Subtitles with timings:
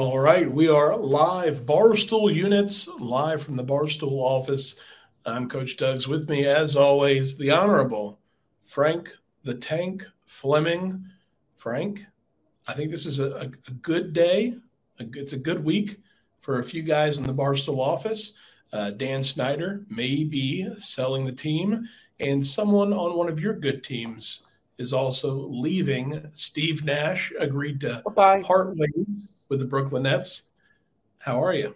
[0.00, 4.76] All right, we are live, Barstool units, live from the Barstool office.
[5.26, 8.18] I'm Coach Doug's with me, as always, the Honorable
[8.64, 11.04] Frank the Tank Fleming.
[11.58, 12.06] Frank,
[12.66, 14.54] I think this is a, a, a good day.
[15.00, 16.00] A, it's a good week
[16.38, 18.32] for a few guys in the Barstool office.
[18.72, 21.86] Uh, Dan Snyder may be selling the team,
[22.20, 24.44] and someone on one of your good teams
[24.78, 26.26] is also leaving.
[26.32, 28.40] Steve Nash agreed to Bye-bye.
[28.40, 30.44] part ways with the Brooklyn Nets.
[31.18, 31.74] How are you?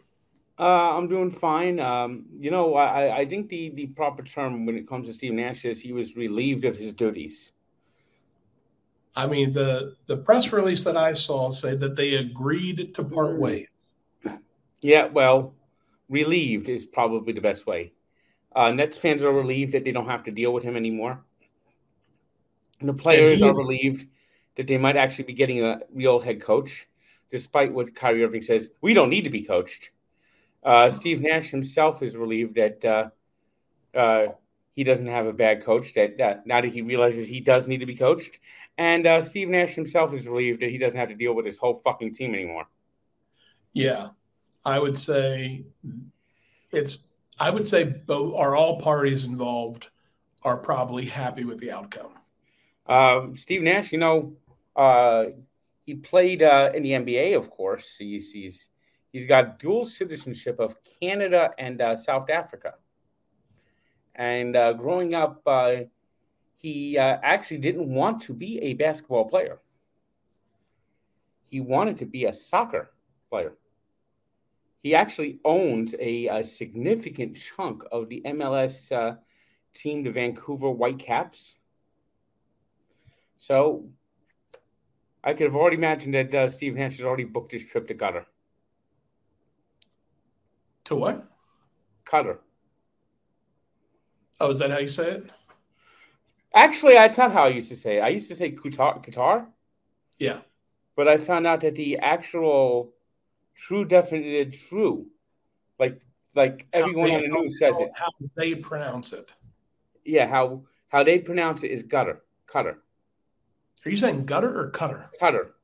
[0.58, 1.80] Uh, I'm doing fine.
[1.80, 5.34] Um, you know, I, I think the, the proper term when it comes to Steve
[5.34, 7.50] Nash is he was relieved of his duties.
[9.16, 13.38] I mean, the the press release that I saw said that they agreed to part
[13.38, 13.68] ways.
[14.80, 15.54] Yeah, well,
[16.08, 17.92] relieved is probably the best way.
[18.54, 21.20] Uh, Nets fans are relieved that they don't have to deal with him anymore.
[22.80, 24.06] And the players are relieved
[24.56, 26.86] that they might actually be getting a real head coach,
[27.34, 28.68] despite what Kyrie Irving says.
[28.80, 29.90] We don't need to be coached.
[30.62, 34.26] Uh, Steve Nash himself is relieved that uh, uh,
[34.76, 35.94] he doesn't have a bad coach.
[35.94, 38.38] That now that he realizes he does need to be coached,
[38.78, 41.56] and uh, Steve Nash himself is relieved that he doesn't have to deal with his
[41.56, 42.66] whole fucking team anymore.
[43.72, 44.10] Yeah,
[44.64, 45.64] I would say
[46.72, 46.98] it's.
[47.40, 49.88] I would say both are all parties involved
[50.44, 52.12] are probably happy with the outcome.
[52.86, 54.34] Uh, Steve Nash, you know,
[54.76, 55.24] uh,
[55.84, 57.96] he played uh, in the NBA, of course.
[57.98, 58.68] He's he's
[59.12, 62.74] he's got dual citizenship of Canada and uh, South Africa.
[64.14, 65.76] And uh, growing up, uh,
[66.56, 69.60] he uh, actually didn't want to be a basketball player.
[71.42, 72.90] He wanted to be a soccer
[73.28, 73.54] player.
[74.82, 79.16] He actually owns a, a significant chunk of the MLS uh,
[79.74, 81.56] team, the Vancouver Whitecaps.
[83.36, 83.88] So
[85.24, 87.94] I could have already imagined that uh, Steve Nash has already booked his trip to
[87.94, 88.26] Qatar.
[90.84, 91.26] To what?
[92.04, 92.38] Qatar.
[94.38, 95.30] Oh, is that how you say it?
[96.54, 98.00] Actually, that's not how I used to say it.
[98.00, 99.02] I used to say Qatar.
[99.02, 99.46] Qatar.
[100.18, 100.40] Yeah.
[100.94, 102.92] But I found out that the actual
[103.56, 105.06] true definition true,
[105.78, 106.00] like
[106.34, 107.90] like everyone they, on the news says it.
[107.98, 109.30] How they pronounce it.
[110.04, 112.22] Yeah, how how they pronounce it is gutter.
[112.46, 112.83] Cutter.
[113.84, 115.10] Are you saying gutter or cutter?
[115.20, 115.54] Cutter.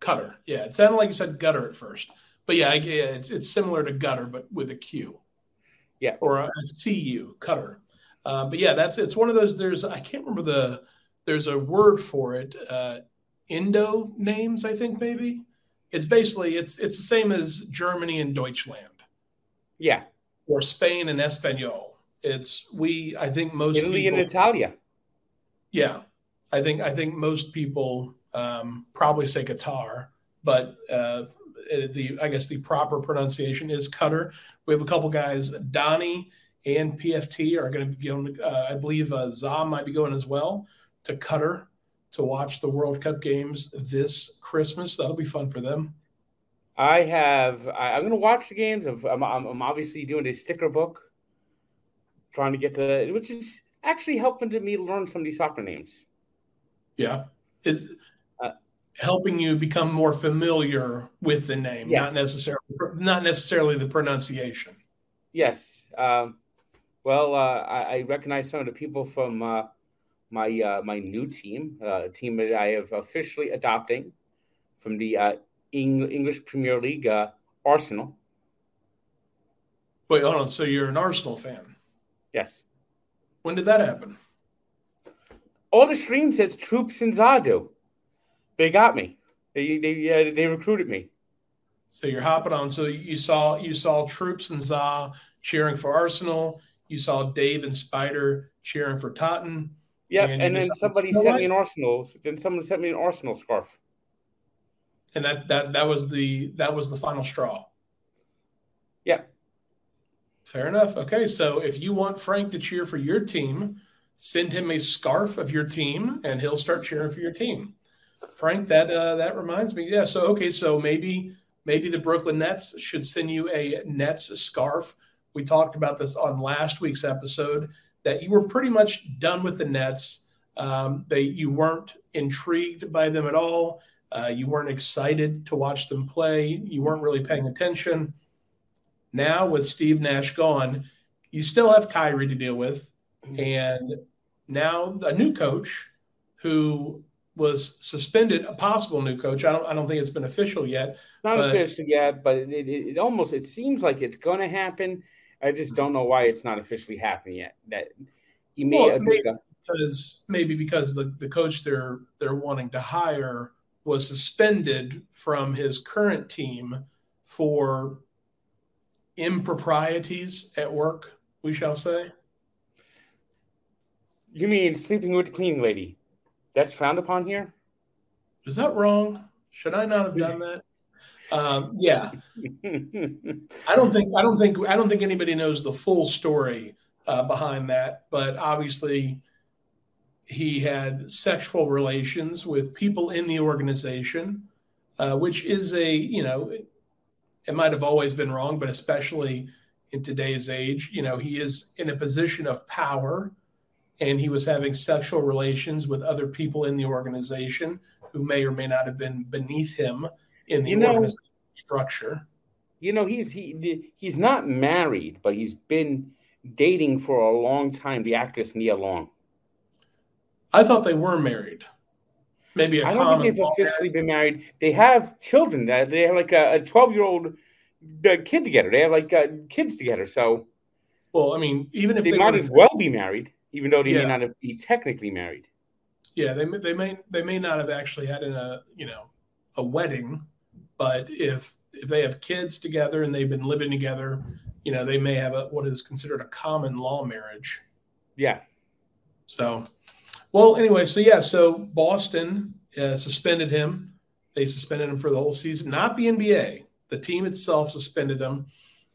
[0.00, 0.36] Cutter.
[0.46, 2.10] Yeah, it sounded like you said gutter at first,
[2.46, 5.18] but yeah, it's it's similar to gutter, but with a Q.
[6.00, 6.16] Yeah.
[6.20, 6.50] Or a
[6.82, 7.80] CU, cutter.
[8.24, 9.58] Uh, but yeah, that's it's one of those.
[9.58, 10.82] There's I can't remember the
[11.24, 12.54] there's a word for it.
[12.68, 13.00] Uh,
[13.48, 15.42] Indo names, I think maybe.
[15.90, 18.84] It's basically it's it's the same as Germany and Deutschland.
[19.78, 20.04] Yeah.
[20.46, 21.98] Or Spain and Espanol.
[22.22, 23.16] It's we.
[23.18, 24.74] I think most Italy people, and Italia.
[25.70, 26.00] Yeah,
[26.52, 30.08] I think I think most people um, probably say Qatar,
[30.44, 31.24] but uh,
[31.70, 34.32] the I guess the proper pronunciation is Qatar.
[34.66, 36.30] We have a couple guys, Donnie
[36.66, 38.36] and PFT are going to be going.
[38.42, 40.66] Uh, I believe uh, Zom might be going as well
[41.04, 41.66] to Qatar
[42.12, 44.96] to watch the World Cup games this Christmas.
[44.96, 45.94] That'll be fun for them.
[46.76, 47.68] I have.
[47.68, 48.86] I, am going to watch the games.
[48.86, 51.02] I'm, I'm, I'm obviously doing a sticker book,
[52.32, 55.62] trying to get to, which is actually helping to me learn some of these soccer
[55.62, 56.06] names.
[56.98, 57.24] Yeah,
[57.64, 57.94] is
[58.42, 58.50] uh,
[58.98, 62.12] helping you become more familiar with the name, yes.
[62.12, 62.60] not necessarily
[62.96, 64.76] not necessarily the pronunciation.
[65.32, 65.82] Yes.
[65.96, 66.38] Um,
[67.04, 69.62] well, uh, I, I, recognize some of the people from uh,
[70.30, 74.12] my uh, my new team, uh, a team that I have officially adopting
[74.76, 75.32] from the uh,
[75.72, 77.28] Eng- English Premier League, uh,
[77.64, 78.16] Arsenal.
[80.08, 80.48] Wait, hold on.
[80.48, 81.76] So you're an Arsenal fan?
[82.32, 82.64] Yes.
[83.42, 84.16] When did that happen?
[85.70, 87.68] All the stream says Troops and Zadu.
[88.56, 89.18] They got me.
[89.54, 91.08] They they uh, they recruited me.
[91.90, 92.70] So you're hopping on.
[92.70, 95.12] So you saw you saw Troops and Za
[95.42, 96.60] cheering for Arsenal.
[96.88, 99.76] You saw Dave and Spider cheering for Tottenham.
[100.08, 102.08] Yeah, and, and then somebody sent me an Arsenal.
[102.24, 103.78] Then someone sent me an Arsenal scarf.
[105.14, 107.66] And that that that was the that was the final straw.
[109.04, 109.22] Yeah.
[110.44, 110.96] Fair enough.
[110.96, 113.80] Okay, so if you want Frank to cheer for your team,
[114.18, 117.74] send him a scarf of your team, and he'll start cheering for your team.
[118.34, 119.88] Frank, that uh, that reminds me.
[119.90, 120.04] Yeah.
[120.04, 121.34] So okay, so maybe
[121.64, 124.94] maybe the Brooklyn Nets should send you a Nets scarf.
[125.34, 127.70] We talked about this on last week's episode
[128.02, 130.26] that you were pretty much done with the Nets.
[130.56, 133.80] Um, they you weren't intrigued by them at all.
[134.10, 136.46] Uh, you weren't excited to watch them play.
[136.48, 138.14] You weren't really paying attention.
[139.12, 140.84] Now with Steve Nash gone,
[141.30, 142.90] you still have Kyrie to deal with,
[143.36, 143.94] and
[144.48, 145.88] now a new coach
[146.36, 147.04] who
[147.36, 148.44] was suspended.
[148.44, 149.44] A possible new coach.
[149.44, 149.66] I don't.
[149.66, 150.96] I don't think it's been official yet.
[151.24, 154.48] Not but, official yet, but it, it, it, almost it seems like it's going to
[154.48, 155.02] happen.
[155.42, 157.56] I just don't know why it's not officially happening yet.
[157.68, 157.88] That
[158.54, 159.22] he may well, maybe
[159.62, 163.52] because maybe because the, the coach they're they're wanting to hire
[163.84, 166.84] was suspended from his current team
[167.24, 168.00] for
[169.16, 171.12] improprieties at work.
[171.42, 172.12] We shall say.
[174.38, 175.98] You mean sleeping with the cleaning lady?
[176.54, 177.52] That's frowned upon here.
[178.46, 179.24] Is that wrong?
[179.50, 180.62] Should I not have done that?
[181.32, 182.12] Um, yeah,
[182.64, 186.76] I don't think I don't think I don't think anybody knows the full story
[187.06, 189.20] uh, behind that, but obviously
[190.24, 194.44] he had sexual relations with people in the organization,
[195.00, 196.66] uh, which is a you know it,
[197.46, 199.48] it might have always been wrong, but especially
[199.90, 203.32] in today's age, you know he is in a position of power,
[204.00, 207.80] and he was having sexual relations with other people in the organization
[208.12, 210.06] who may or may not have been beneath him
[210.46, 211.06] in the you know,
[211.54, 212.26] structure.
[212.80, 216.10] You know, he's he he's not married, but he's been
[216.54, 218.02] dating for a long time.
[218.02, 219.10] The actress Nia Long.
[220.52, 221.64] I thought they were married.
[222.54, 224.44] Maybe I don't think they've officially been married.
[224.60, 225.66] They have children.
[225.66, 227.36] They have like a twelve-year-old
[228.02, 228.70] kid together.
[228.70, 230.06] They have like uh, kids together.
[230.06, 230.46] So,
[231.12, 233.92] well, I mean, even if they, they might as well be married, even though they
[233.92, 234.06] yeah.
[234.06, 235.46] may not be technically married.
[236.14, 239.04] Yeah, they they may they may not have actually had a you know
[239.56, 240.22] a wedding,
[240.76, 244.24] but if if they have kids together and they've been living together,
[244.64, 247.60] you know, they may have a what is considered a common law marriage.
[248.16, 248.40] Yeah.
[249.26, 249.64] So,
[250.32, 253.94] well, anyway, so yeah, so Boston uh, suspended him.
[254.34, 256.64] They suspended him for the whole season, not the NBA.
[256.88, 258.46] The team itself suspended him,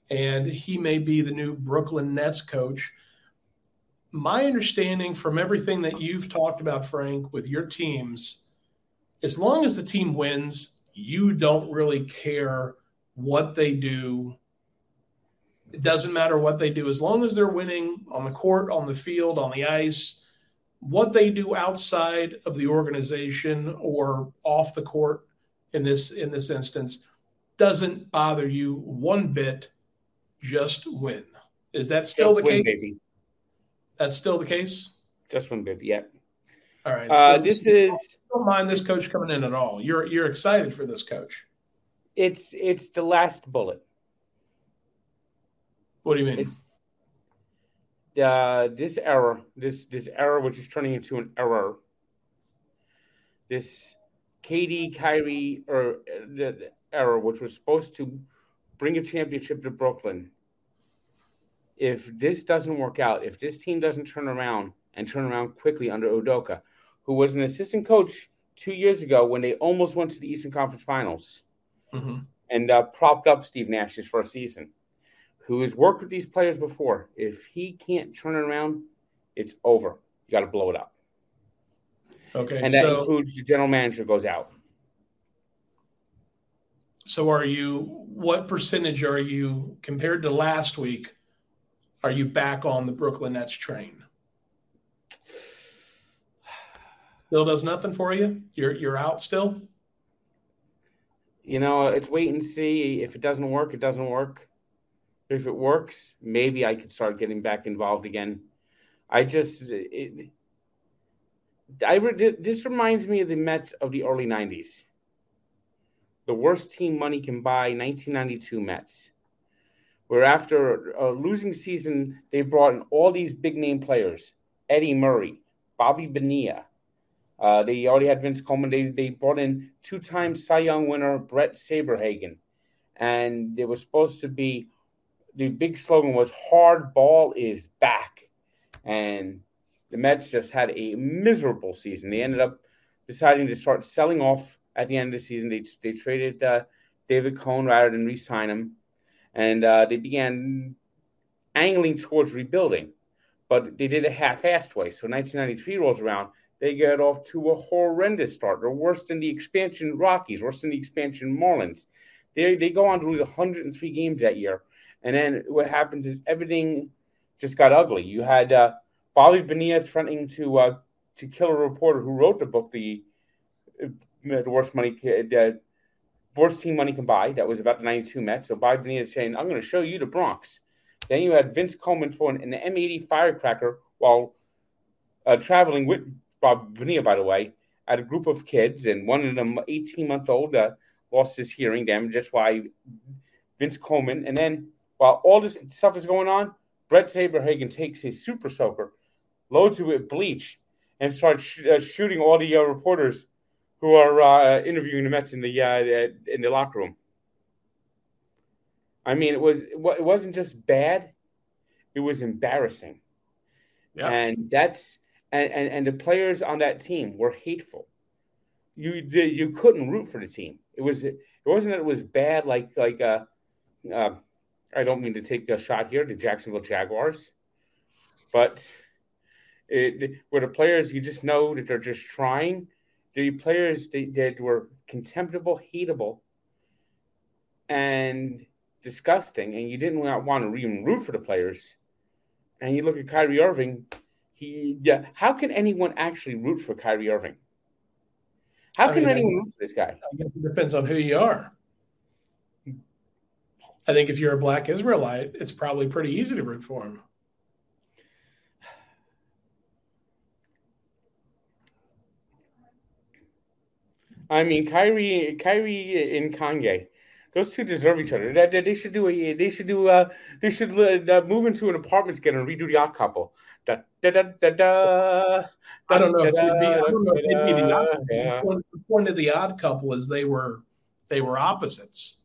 [0.10, 2.92] and he may be the new Brooklyn Nets coach.
[4.14, 8.44] My understanding from everything that you've talked about, Frank, with your teams,
[9.24, 12.76] as long as the team wins, you don't really care
[13.16, 14.36] what they do.
[15.72, 18.86] It doesn't matter what they do as long as they're winning on the court, on
[18.86, 20.28] the field, on the ice.
[20.80, 25.26] What they do outside of the organization or off the court
[25.74, 27.06] in this in this instance
[27.58, 29.72] doesn't bother you one bit.
[30.40, 31.24] Just win.
[31.72, 32.82] Is that still Just the win, case?
[32.82, 32.98] Baby.
[33.98, 34.92] That's still the case.
[35.32, 35.88] Just one baby.
[35.88, 36.02] Yeah.
[36.86, 37.10] All right.
[37.10, 39.80] Uh, this so is don't mind this coach coming in at all.
[39.82, 41.44] You're you're excited for this coach.
[42.16, 43.82] It's it's the last bullet.
[46.04, 46.40] What do you mean?
[46.40, 46.60] It's
[48.22, 51.78] uh, this error, this this error, which is turning into an error.
[53.50, 53.96] This
[54.44, 58.20] KD Kyrie or uh, the error, which was supposed to
[58.78, 60.30] bring a championship to Brooklyn.
[61.84, 65.92] If this doesn't work out, if this team doesn't turn around and turn around quickly
[65.92, 66.62] under Udoka,
[67.02, 70.50] who was an assistant coach two years ago when they almost went to the Eastern
[70.50, 71.44] Conference Finals
[71.94, 72.20] mm-hmm.
[72.50, 74.70] and uh, propped up Steve Nash's first season,
[75.40, 77.10] who has worked with these players before.
[77.18, 78.84] If he can't turn it around,
[79.36, 79.98] it's over.
[80.28, 80.94] You got to blow it up.
[82.34, 82.62] Okay.
[82.64, 84.54] And that so, includes the general manager goes out.
[87.06, 91.14] So, are you, what percentage are you, compared to last week,
[92.04, 94.04] are you back on the Brooklyn Nets train?
[97.34, 98.44] still does nothing for you?
[98.54, 99.60] You're you're out still?
[101.44, 103.02] You know, it's wait and see.
[103.02, 104.48] If it doesn't work, it doesn't work.
[105.30, 108.42] If it works, maybe I could start getting back involved again.
[109.10, 110.30] I just it,
[111.84, 111.98] I
[112.40, 114.84] this reminds me of the Mets of the early '90s.
[116.28, 119.10] The worst team money can buy, 1992 Mets,
[120.14, 124.36] where after a losing season, they brought in all these big name players:
[124.70, 125.42] Eddie Murray,
[125.76, 126.66] Bobby Bonilla,
[127.40, 128.70] uh, they already had Vince Coleman.
[128.70, 132.38] They they brought in two-time Cy Young winner Bret Saberhagen,
[132.96, 134.68] and it was supposed to be
[135.34, 138.30] the big slogan was "Hard ball is back,"
[138.86, 139.40] and
[139.90, 142.12] the Mets just had a miserable season.
[142.12, 142.60] They ended up
[143.08, 145.50] deciding to start selling off at the end of the season.
[145.50, 146.66] They they traded uh,
[147.10, 148.74] David Cone rather than re-sign him,
[149.34, 150.76] and uh, they began
[151.56, 152.90] angling towards rebuilding,
[153.50, 154.90] but they did it half-assed way.
[154.90, 156.30] So 1993 rolls around
[156.64, 158.62] they get off to a horrendous start.
[158.62, 161.84] They're worse than the expansion Rockies, worse than the expansion Marlins.
[162.36, 164.62] They they go on to lose 103 games that year,
[165.04, 166.90] and then what happens is everything
[167.38, 168.04] just got ugly.
[168.04, 168.76] You had uh,
[169.14, 170.76] Bobby Bonilla threatening to uh,
[171.18, 173.04] to kill a reporter who wrote the book, the
[173.84, 173.88] uh,
[174.24, 175.60] the worst money the
[176.36, 177.32] worst team money can buy.
[177.34, 178.48] That was about the 92 Mets.
[178.48, 180.60] So Bob Bonilla is saying, "I'm going to show you the Bronx."
[181.10, 184.36] Then you had Vince Coleman throwing an M80 firecracker while
[185.26, 186.02] uh, traveling with
[186.42, 187.54] Bob Bonilla, by the way,
[187.88, 190.72] at a group of kids, and one of them, 18 month old, uh,
[191.12, 192.14] lost his hearing damage.
[192.14, 192.64] That's why
[193.60, 194.26] Vince Coleman.
[194.28, 196.54] And then while all this stuff is going on,
[196.90, 198.94] Bret Saberhagen takes his super soaker,
[199.50, 200.60] loads it with bleach,
[201.00, 203.26] and starts sh- uh, shooting all the uh, reporters
[203.84, 206.96] who are uh, interviewing the Mets in the uh, in the locker room.
[209.06, 211.12] I mean, it was it wasn't just bad;
[211.94, 213.02] it was embarrassing.
[213.94, 214.08] Yeah.
[214.08, 214.98] And that's
[215.34, 217.90] and, and and the players on that team were hateful.
[218.78, 220.60] You you couldn't root for the team.
[220.76, 223.26] It was it wasn't that it was bad like like uh,
[223.94, 224.12] uh
[224.74, 227.32] I don't mean to take a shot here to Jacksonville Jaguars,
[228.32, 228.66] but
[229.68, 232.68] it, where the players you just know that they're just trying.
[233.16, 236.20] The players they, that were contemptible, hateable,
[237.70, 238.46] and
[238.84, 241.76] disgusting, and you didn't want to even root for the players.
[242.62, 243.86] And you look at Kyrie Irving,
[244.34, 245.06] he yeah.
[245.14, 247.36] How can anyone actually root for Kyrie Irving?
[248.76, 249.96] How can I mean, anyone root for this guy?
[250.18, 251.52] it depends on who you are.
[253.88, 257.02] I think if you're a black Israelite, it's probably pretty easy to root for him.
[264.34, 266.88] I mean, Kyrie, Kyrie, and Kanye,
[267.34, 268.34] those two deserve each other.
[268.34, 269.34] They, they should do a.
[269.34, 269.88] They should do.
[269.88, 270.10] Uh,
[270.42, 273.34] they should uh, move into an apartment together and redo the Odd Couple.
[273.66, 275.44] Da, da, da, da, da,
[275.90, 276.66] I don't know if they'd be.
[276.66, 278.06] I don't know if they'd be the odd.
[278.10, 278.42] Yeah.
[278.44, 280.64] The point of the Odd Couple is they were
[281.10, 282.18] they were opposites.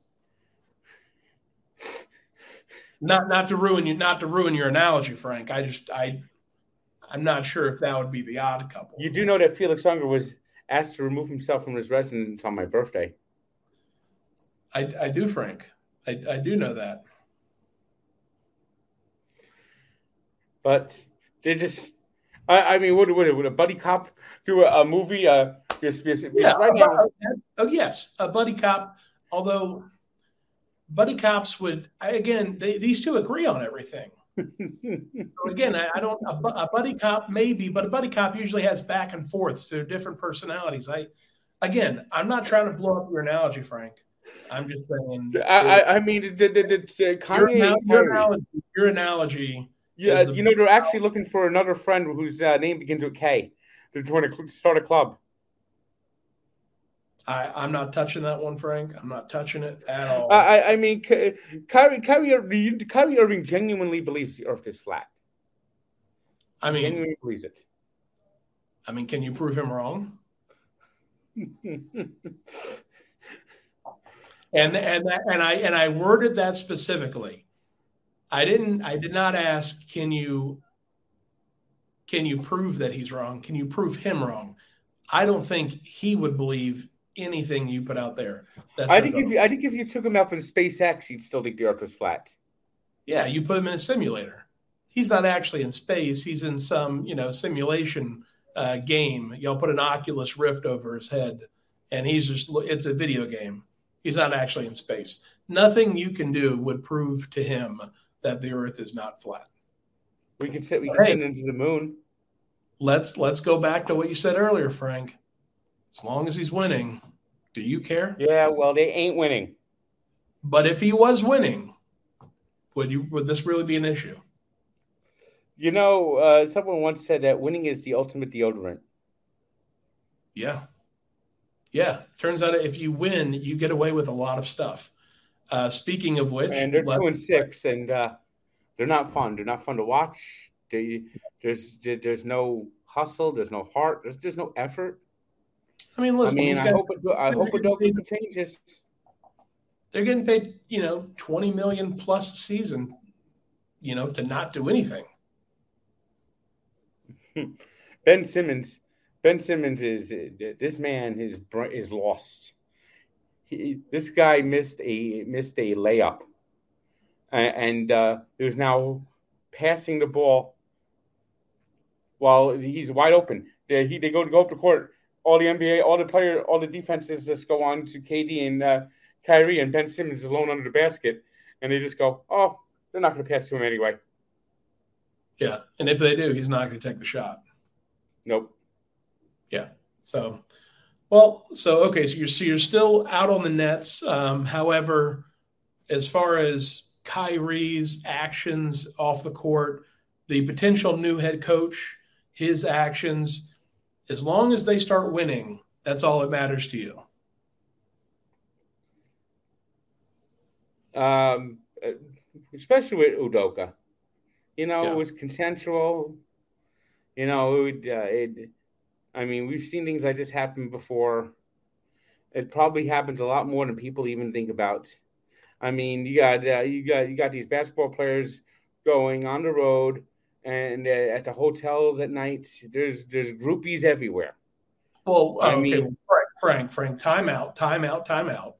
[3.00, 5.50] Not not to ruin you, not to ruin your analogy, Frank.
[5.50, 6.22] I just I
[7.10, 8.98] I'm not sure if that would be the odd couple.
[8.98, 10.34] You do know that Felix Unger was
[10.68, 13.14] asked to remove himself from his residence on my birthday.
[14.74, 15.70] I, I do, Frank.
[16.06, 17.04] I, I do know that.
[20.62, 21.02] But
[21.42, 21.94] they just,
[22.48, 24.10] I, I mean, what would, would a buddy cop
[24.44, 25.26] do a, a movie?
[25.26, 27.08] Uh, yes, yes, yeah, right now.
[27.56, 28.96] Oh, yes, a buddy cop.
[29.32, 29.84] Although
[30.90, 34.10] buddy cops would, again, they, these two agree on everything.
[34.38, 38.62] So again, I, I don't a, a, buddy cop maybe, but a buddy cop usually
[38.62, 40.88] has back and forth, so different personalities.
[40.88, 41.06] I
[41.60, 43.94] again, I'm not trying to blow up your analogy, Frank.
[44.50, 45.34] I'm just saying.
[45.46, 47.50] I, I mean, the, the, the, your,
[47.84, 49.70] your, analogy, your analogy.
[49.96, 53.52] Yeah, you know, they're actually looking for another friend whose uh, name begins with K.
[53.92, 55.18] They're trying to start a club.
[57.26, 58.94] I, am not touching that one, Frank.
[59.00, 60.32] I'm not touching it at all.
[60.32, 62.34] I, I mean, Kyrie, Kyrie,
[62.86, 65.08] Kyrie Irving genuinely believes the Earth is flat.
[66.62, 67.58] I mean, genuinely believes it.
[68.86, 70.18] I mean, can you prove him wrong?
[71.36, 72.06] and
[74.52, 77.44] and and I and I worded that specifically.
[78.30, 78.82] I didn't.
[78.82, 79.88] I did not ask.
[79.90, 80.62] Can you?
[82.06, 83.42] Can you prove that he's wrong?
[83.42, 84.56] Can you prove him wrong?
[85.12, 88.46] I don't think he would believe anything you put out there.
[88.78, 91.42] I think if you, I think if you took him up in SpaceX, you'd still
[91.42, 92.34] think the Earth was flat.
[93.06, 94.46] Yeah, you put him in a simulator.
[94.88, 96.22] He's not actually in space.
[96.22, 98.24] He's in some you know simulation
[98.56, 99.34] uh, game.
[99.38, 101.40] You'll put an Oculus Rift over his head,
[101.90, 103.64] and he's just it's a video game.
[104.02, 105.20] He's not actually in space.
[105.48, 107.80] Nothing you can do would prove to him
[108.22, 109.48] that the Earth is not flat.
[110.38, 110.80] We can sit.
[110.80, 111.96] We can hey, send him to the moon.
[112.78, 115.18] Let's let's go back to what you said earlier, Frank.
[115.96, 117.00] As long as he's winning,
[117.54, 118.16] do you care?
[118.18, 119.54] Yeah, well, they ain't winning.
[120.42, 121.74] But if he was winning,
[122.74, 124.18] would you would this really be an issue?
[125.56, 128.78] You know, uh, someone once said that winning is the ultimate deodorant.
[130.34, 130.60] Yeah.
[131.72, 132.02] Yeah.
[132.16, 134.92] Turns out if you win, you get away with a lot of stuff.
[135.50, 138.14] Uh, speaking of which, and they're two and six, and uh,
[138.76, 139.34] they're not fun.
[139.34, 140.52] They're not fun to watch.
[140.70, 141.04] They,
[141.42, 143.32] there's there's no hustle.
[143.32, 144.02] There's no heart.
[144.04, 145.00] There's there's no effort.
[145.98, 146.38] I mean, listen.
[146.38, 147.00] I mean, I hope it.
[147.16, 148.60] I hope it changes.
[149.90, 152.94] They're getting paid, you know, twenty million plus a season,
[153.80, 155.04] you know, to not do anything.
[158.04, 158.78] Ben Simmons,
[159.22, 160.12] Ben Simmons is
[160.60, 161.38] this man is
[161.72, 162.52] is lost.
[163.46, 166.18] He, this guy missed a missed a layup,
[167.32, 169.02] and uh, is now
[169.52, 170.54] passing the ball
[172.18, 173.46] while he's wide open.
[173.68, 174.92] They, he, they go to go up the court
[175.28, 178.62] all the NBA, all the player, all the defenses just go on to KD and
[178.62, 178.80] uh,
[179.26, 181.22] Kyrie, and Ben Simmons alone under the basket,
[181.60, 182.58] and they just go, "Oh,
[182.90, 183.96] they're not going to pass to him anyway."
[185.36, 187.42] Yeah, and if they do, he's not going to take the shot.
[188.24, 188.56] Nope.
[189.50, 189.68] Yeah.
[190.02, 190.40] So,
[191.10, 194.02] well, so okay, so you're so you're still out on the Nets.
[194.02, 195.26] Um, however,
[195.90, 199.84] as far as Kyrie's actions off the court,
[200.28, 201.98] the potential new head coach,
[202.32, 203.52] his actions
[204.10, 207.02] As long as they start winning, that's all that matters to you.
[210.94, 211.58] Um,
[212.54, 213.72] especially with Udoka,
[214.56, 214.90] you know, yeah.
[214.90, 216.16] it was consensual.
[217.16, 218.50] You know, it, uh, it.
[219.14, 221.32] I mean, we've seen things like this happen before.
[222.32, 224.88] It probably happens a lot more than people even think about.
[225.60, 228.40] I mean, you got uh, you got you got these basketball players
[228.84, 230.04] going on the road
[230.48, 232.48] and uh, at the hotels at night.
[232.72, 234.34] There's there's groupies everywhere.
[235.06, 235.60] Well, I okay.
[235.60, 238.54] mean, Frank, Frank, Frank, timeout, timeout, timeout.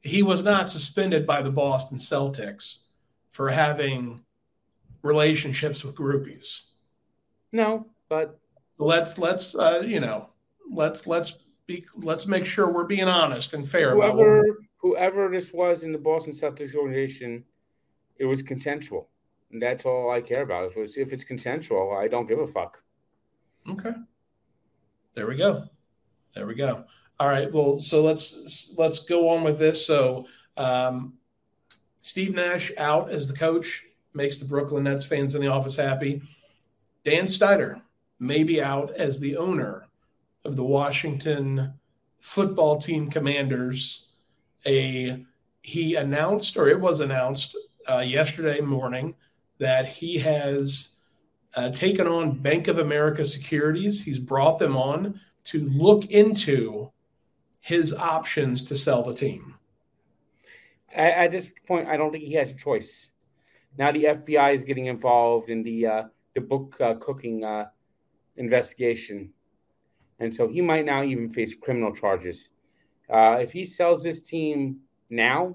[0.00, 2.84] He was not suspended by the Boston Celtics
[3.30, 4.22] for having
[5.02, 6.64] relationships with groupies.
[7.52, 8.38] No, but
[8.78, 10.30] let's let's uh, you know
[10.72, 13.94] let's let's be let's make sure we're being honest and fair.
[13.94, 14.44] Whoever
[14.78, 17.44] whoever this was in the Boston Celtics organization,
[18.18, 19.09] it was consensual.
[19.52, 20.70] That's all I care about.
[20.70, 22.82] If it's if it's consensual, I don't give a fuck.
[23.68, 23.92] Okay.
[25.14, 25.64] There we go.
[26.34, 26.84] There we go.
[27.18, 27.52] All right.
[27.52, 29.84] Well, so let's let's go on with this.
[29.84, 30.26] So
[30.56, 31.14] um,
[31.98, 36.22] Steve Nash out as the coach makes the Brooklyn Nets fans in the office happy.
[37.04, 37.80] Dan Snyder
[38.18, 39.86] may be out as the owner
[40.44, 41.74] of the Washington
[42.20, 44.06] football team Commanders.
[44.66, 45.24] A
[45.62, 47.56] he announced, or it was announced
[47.88, 49.14] uh, yesterday morning,
[49.60, 50.94] that he has
[51.54, 54.02] uh, taken on Bank of America securities.
[54.02, 56.90] He's brought them on to look into
[57.60, 59.54] his options to sell the team.
[60.92, 63.10] At, this point, I don't think he has a choice.
[63.78, 66.02] Now the FBI is getting involved in the uh,
[66.34, 67.66] the book uh, cooking uh,
[68.36, 69.30] investigation,
[70.18, 72.50] and so he might now even face criminal charges.
[73.08, 75.54] Uh, if he sells this team now,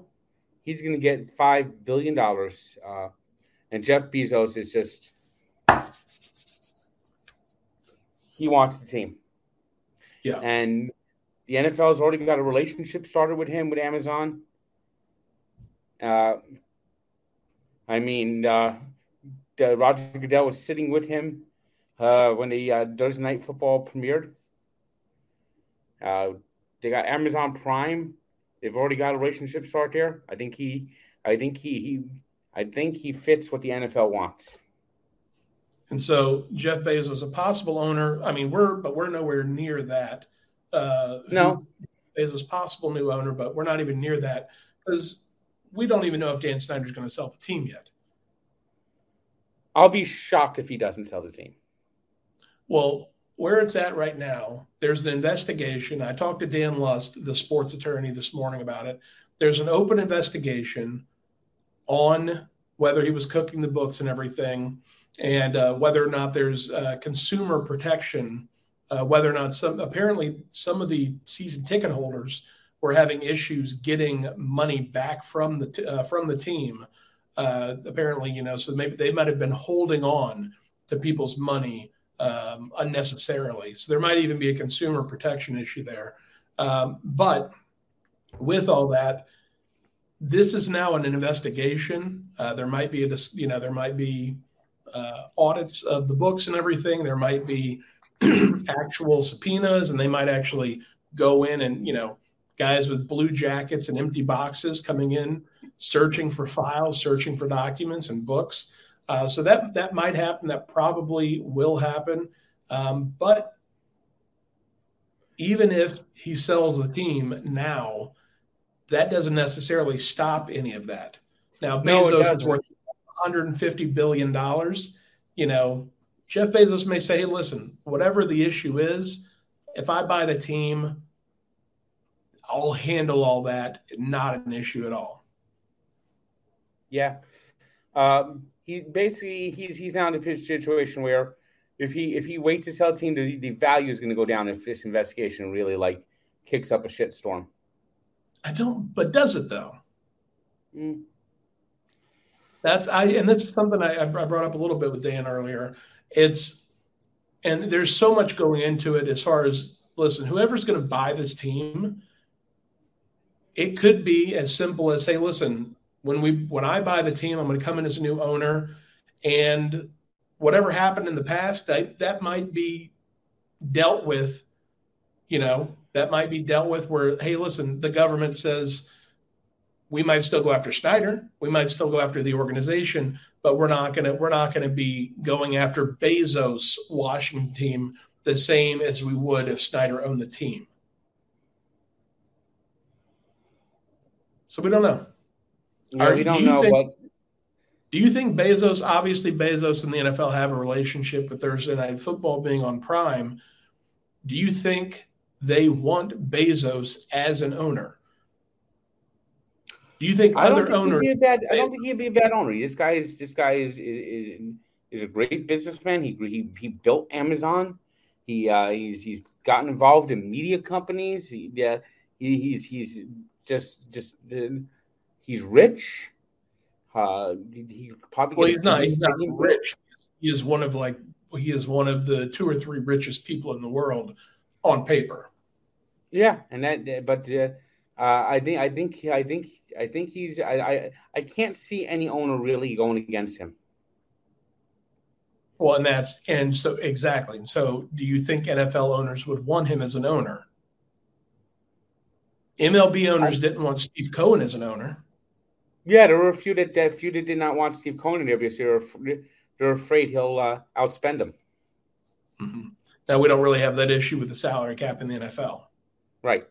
[0.62, 3.08] he's going to get five billion dollars uh,
[3.70, 5.12] and Jeff Bezos is just
[8.28, 9.16] he wants the team.
[10.22, 10.40] Yeah.
[10.40, 10.90] And
[11.46, 14.42] the NFL has already got a relationship started with him with Amazon.
[16.02, 16.34] Uh,
[17.88, 18.76] I mean, uh,
[19.58, 21.42] Roger Goodell was sitting with him
[21.98, 24.32] uh, when the uh, Thursday Night Football premiered.
[26.02, 26.34] Uh,
[26.82, 28.14] they got Amazon Prime.
[28.60, 30.22] They've already got a relationship start there.
[30.28, 30.90] I think he,
[31.24, 32.02] I think he, he
[32.56, 34.58] I think he fits what the NFL wants.
[35.90, 38.20] And so Jeff Bezos, a possible owner.
[38.24, 40.26] I mean, we're but we're nowhere near that.
[40.72, 41.66] Uh, no,
[42.18, 44.48] Bezos possible new owner, but we're not even near that
[44.84, 45.18] because
[45.72, 47.88] we don't even know if Dan Snyder's going to sell the team yet.
[49.74, 51.54] I'll be shocked if he doesn't sell the team.
[52.66, 56.00] Well, where it's at right now, there's an investigation.
[56.00, 58.98] I talked to Dan Lust, the sports attorney, this morning about it.
[59.38, 61.06] There's an open investigation
[61.86, 64.78] on whether he was cooking the books and everything,
[65.18, 68.48] and uh, whether or not there's uh, consumer protection.
[68.88, 72.44] Uh, whether or not some apparently some of the season ticket holders
[72.80, 76.86] were having issues getting money back from the t- uh, from the team.
[77.36, 80.52] Uh, apparently, you know, so maybe they might have been holding on
[80.88, 83.74] to people's money um, unnecessarily.
[83.74, 86.14] So there might even be a consumer protection issue there.
[86.58, 87.52] Um, but
[88.38, 89.26] with all that,
[90.20, 92.28] this is now an investigation.
[92.38, 94.36] Uh, there might be a, you know, there might be
[94.92, 97.04] uh, audits of the books and everything.
[97.04, 97.80] There might be
[98.68, 100.80] actual subpoenas, and they might actually
[101.14, 102.18] go in and, you know,
[102.58, 105.42] guys with blue jackets and empty boxes coming in,
[105.76, 108.70] searching for files, searching for documents and books.
[109.08, 110.48] Uh, so that that might happen.
[110.48, 112.28] That probably will happen.
[112.70, 113.56] Um, but
[115.38, 118.12] even if he sells the team now,
[118.90, 121.18] that doesn't necessarily stop any of that.
[121.60, 122.70] Now, Bezos no, is worth
[123.22, 124.96] 150 billion dollars.
[125.34, 125.88] You know,
[126.28, 129.26] Jeff Bezos may say, "Hey, listen, whatever the issue is,
[129.74, 131.02] if I buy the team,
[132.48, 133.82] I'll handle all that.
[133.98, 135.24] Not an issue at all."
[136.90, 137.16] Yeah,
[137.94, 141.34] um, he basically he's he's now in a situation where
[141.78, 144.24] if he if he waits to sell team, the, the value is going to go
[144.24, 146.04] down if this investigation really like
[146.44, 147.46] kicks up a shitstorm.
[148.44, 149.76] I don't, but does it though?
[150.76, 151.02] Mm.
[152.62, 155.26] That's I, and this is something I, I brought up a little bit with Dan
[155.26, 155.76] earlier.
[156.10, 156.64] It's,
[157.44, 161.12] and there's so much going into it as far as listen, whoever's going to buy
[161.12, 162.02] this team,
[163.54, 167.38] it could be as simple as, hey, listen, when we when I buy the team,
[167.38, 168.76] I'm going to come in as a new owner,
[169.24, 169.88] and
[170.38, 172.92] whatever happened in the past, that that might be
[173.72, 174.44] dealt with,
[175.28, 178.86] you know, that might be dealt with where, hey, listen, the government says
[179.88, 183.66] we might still go after Snyder, we might still go after the organization, but we're
[183.66, 189.14] not gonna we're not gonna be going after Bezos Washington team the same as we
[189.14, 190.66] would if Snyder owned the team.
[194.48, 195.06] So we don't know.
[195.94, 196.60] No, we don't do know.
[196.60, 196.98] Think, but...
[197.90, 202.00] Do you think Bezos, obviously Bezos and the NFL have a relationship with Thursday Night
[202.00, 203.40] Football being on Prime?
[204.26, 205.06] Do you think
[205.42, 207.98] they want Bezos as an owner?
[209.98, 211.02] Do you think I other think owners?
[211.20, 212.52] Bad, I don't think he'd be a bad owner.
[212.58, 214.40] This guy is this guy is is,
[214.90, 216.02] is a great businessman.
[216.02, 217.78] He he he built Amazon.
[218.26, 221.30] He uh, he's he's gotten involved in media companies.
[221.30, 221.78] He, yeah,
[222.18, 223.00] he, he's he's
[223.46, 224.56] just just uh,
[225.22, 226.10] he's rich.
[226.94, 228.82] Uh, he probably well, he's not.
[228.82, 229.76] He's not rich.
[230.20, 230.98] He is one of like
[231.38, 234.14] he is one of the two or three richest people in the world
[234.70, 235.30] on paper.
[236.10, 237.48] Yeah, and that, but uh,
[237.98, 239.48] uh, I think, I think, I think,
[239.78, 240.40] I think he's.
[240.40, 243.54] I, I, I can't see any owner really going against him.
[245.58, 247.38] Well, and that's and so exactly.
[247.38, 250.46] And so, do you think NFL owners would want him as an owner?
[252.58, 255.04] MLB owners didn't want Steve Cohen as an owner.
[255.84, 258.36] Yeah, there were a few that, that few that did not want Steve Cohen there
[258.36, 258.80] because they're
[259.58, 261.34] they're afraid he'll uh, outspend them.
[263.08, 265.66] Now we don't really have that issue with the salary cap in the NFL,
[266.22, 266.46] right?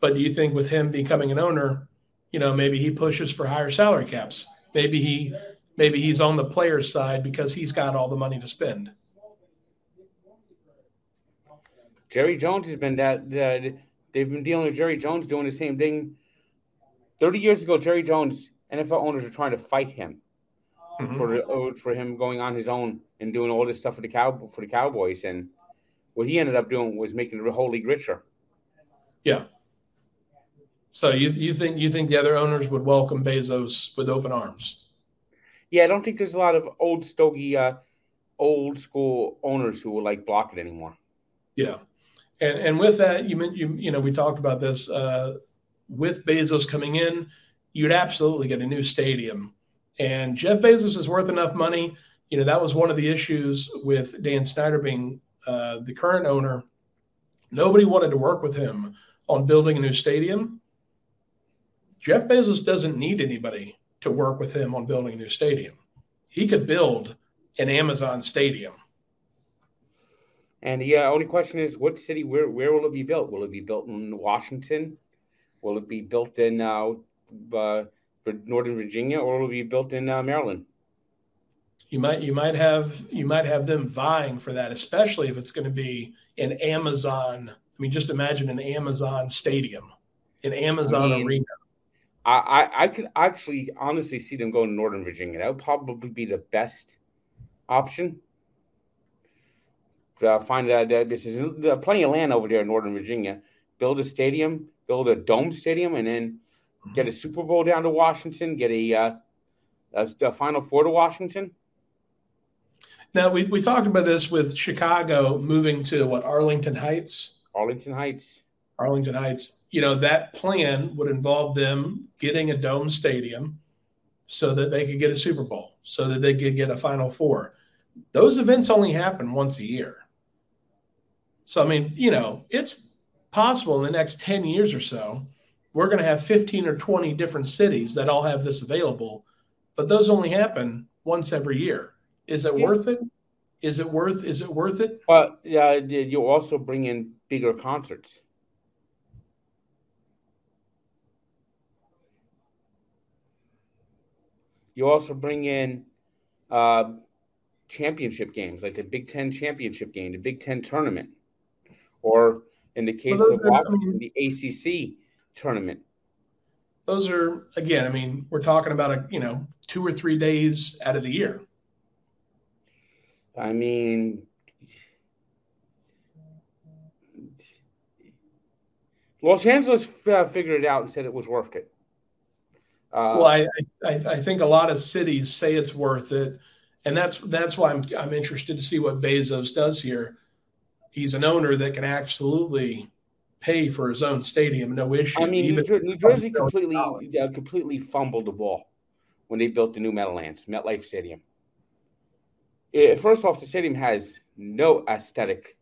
[0.00, 1.88] But do you think with him becoming an owner,
[2.32, 4.48] you know, maybe he pushes for higher salary caps?
[4.74, 5.34] Maybe he
[5.76, 8.90] maybe he's on the player's side because he's got all the money to spend.
[12.10, 13.20] Jerry Jones has been that.
[13.20, 13.76] Uh,
[14.12, 16.16] they've been dealing with Jerry Jones doing the same thing.
[17.20, 20.21] Thirty years ago, Jerry Jones, NFL owners were trying to fight him
[21.00, 21.16] mm-hmm.
[21.16, 24.08] for uh, for him going on his own and doing all this stuff for the
[24.08, 25.48] cow for the Cowboys, and
[26.14, 28.22] what he ended up doing was making the whole league richer.
[29.24, 29.44] Yeah.
[30.92, 34.88] So you you think you think the other owners would welcome Bezos with open arms?
[35.70, 37.74] Yeah, I don't think there's a lot of old stogie, uh,
[38.38, 40.94] old school owners who will like block it anymore.
[41.56, 41.76] Yeah,
[42.40, 45.36] and and with that, you meant you you know we talked about this uh,
[45.88, 47.28] with Bezos coming in,
[47.72, 49.54] you'd absolutely get a new stadium,
[49.98, 51.96] and Jeff Bezos is worth enough money.
[52.30, 56.26] You know that was one of the issues with Dan Snyder being uh, the current
[56.26, 56.64] owner.
[57.50, 58.94] Nobody wanted to work with him
[59.28, 60.62] on building a new stadium
[62.02, 65.74] Jeff Bezos doesn't need anybody to work with him on building a new stadium.
[66.28, 67.14] He could build
[67.60, 68.72] an Amazon stadium.
[70.62, 72.24] And the uh, only question is, what city?
[72.24, 73.30] Where where will it be built?
[73.30, 74.96] Will it be built in Washington?
[75.60, 76.94] Will it be built in uh,
[77.56, 77.84] uh,
[78.24, 80.64] for Northern Virginia, or it'll be built in uh, Maryland?
[81.88, 85.50] You might you might have you might have them vying for that, especially if it's
[85.50, 87.50] going to be an Amazon.
[87.50, 89.92] I mean, just imagine an Amazon stadium,
[90.42, 91.44] an Amazon I mean, arena.
[92.24, 95.40] I, I, could actually honestly see them going to Northern Virginia.
[95.40, 96.94] That would probably be the best
[97.68, 98.20] option.
[100.22, 103.40] Uh, find out that this is uh, plenty of land over there in Northern Virginia.
[103.80, 106.38] Build a stadium, build a dome stadium, and then
[106.94, 108.56] get a Super Bowl down to Washington.
[108.56, 109.14] Get a, uh,
[109.94, 111.50] a, a Final Four to Washington.
[113.14, 117.40] Now we, we talked about this with Chicago moving to what Arlington Heights.
[117.54, 118.40] Arlington Heights.
[118.78, 123.58] Arlington Heights you know, that plan would involve them getting a dome stadium
[124.26, 127.08] so that they could get a Super Bowl, so that they could get a Final
[127.08, 127.54] Four.
[128.12, 130.06] Those events only happen once a year.
[131.44, 132.88] So, I mean, you know, it's
[133.30, 135.26] possible in the next 10 years or so,
[135.72, 139.24] we're going to have 15 or 20 different cities that all have this available,
[139.76, 141.94] but those only happen once every year.
[142.26, 142.64] Is it yeah.
[142.64, 143.00] worth it?
[143.62, 145.02] Is it worth is it worth it?
[145.06, 148.20] But yeah, you also bring in bigger concerts.
[154.74, 155.84] You also bring in
[156.50, 156.94] uh,
[157.68, 161.10] championship games, like the Big Ten championship game, the Big Ten tournament,
[162.00, 162.42] or
[162.74, 164.96] in the case of Washington, the ACC
[165.34, 165.80] tournament.
[166.86, 167.86] Those are again.
[167.86, 171.12] I mean, we're talking about a you know two or three days out of the
[171.12, 171.40] year.
[173.38, 174.26] I mean,
[179.22, 181.72] Los Angeles uh, figured it out and said it was worth it.
[182.92, 183.46] Uh, well, I,
[183.84, 186.38] I, I think a lot of cities say it's worth it,
[186.84, 190.18] and that's that's why I'm I'm interested to see what Bezos does here.
[190.90, 192.90] He's an owner that can absolutely
[193.42, 195.20] pay for his own stadium, no issue.
[195.20, 198.70] I mean, Even New, New Jersey completely uh, completely fumbled the ball
[199.28, 201.20] when they built the new Meadowlands, MetLife Stadium.
[202.72, 205.58] It, first off, the stadium has no aesthetic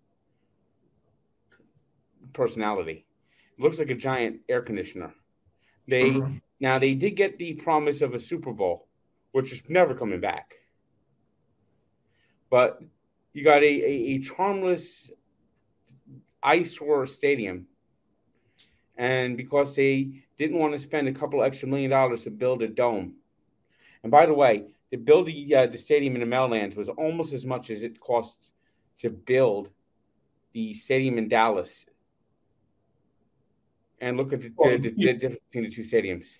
[2.33, 3.07] personality.
[3.59, 5.12] It looks like a giant air conditioner.
[5.88, 6.37] They mm-hmm.
[6.61, 8.87] Now they did get the promise of a Super Bowl,
[9.33, 10.55] which is never coming back.
[12.51, 12.83] But
[13.33, 15.11] you got a, a, a charmless
[16.43, 17.66] eyesore stadium.
[19.01, 22.69] And because they didn't want to spend a couple extra million dollars to build a
[22.69, 23.15] dome.
[24.03, 27.33] And by the way, to build the, uh, the stadium in the Meadowlands was almost
[27.33, 28.37] as much as it cost
[28.99, 29.71] to build
[30.53, 31.87] the stadium in Dallas.
[34.03, 36.37] And look at the, well, the, the, the difference between the two stadiums.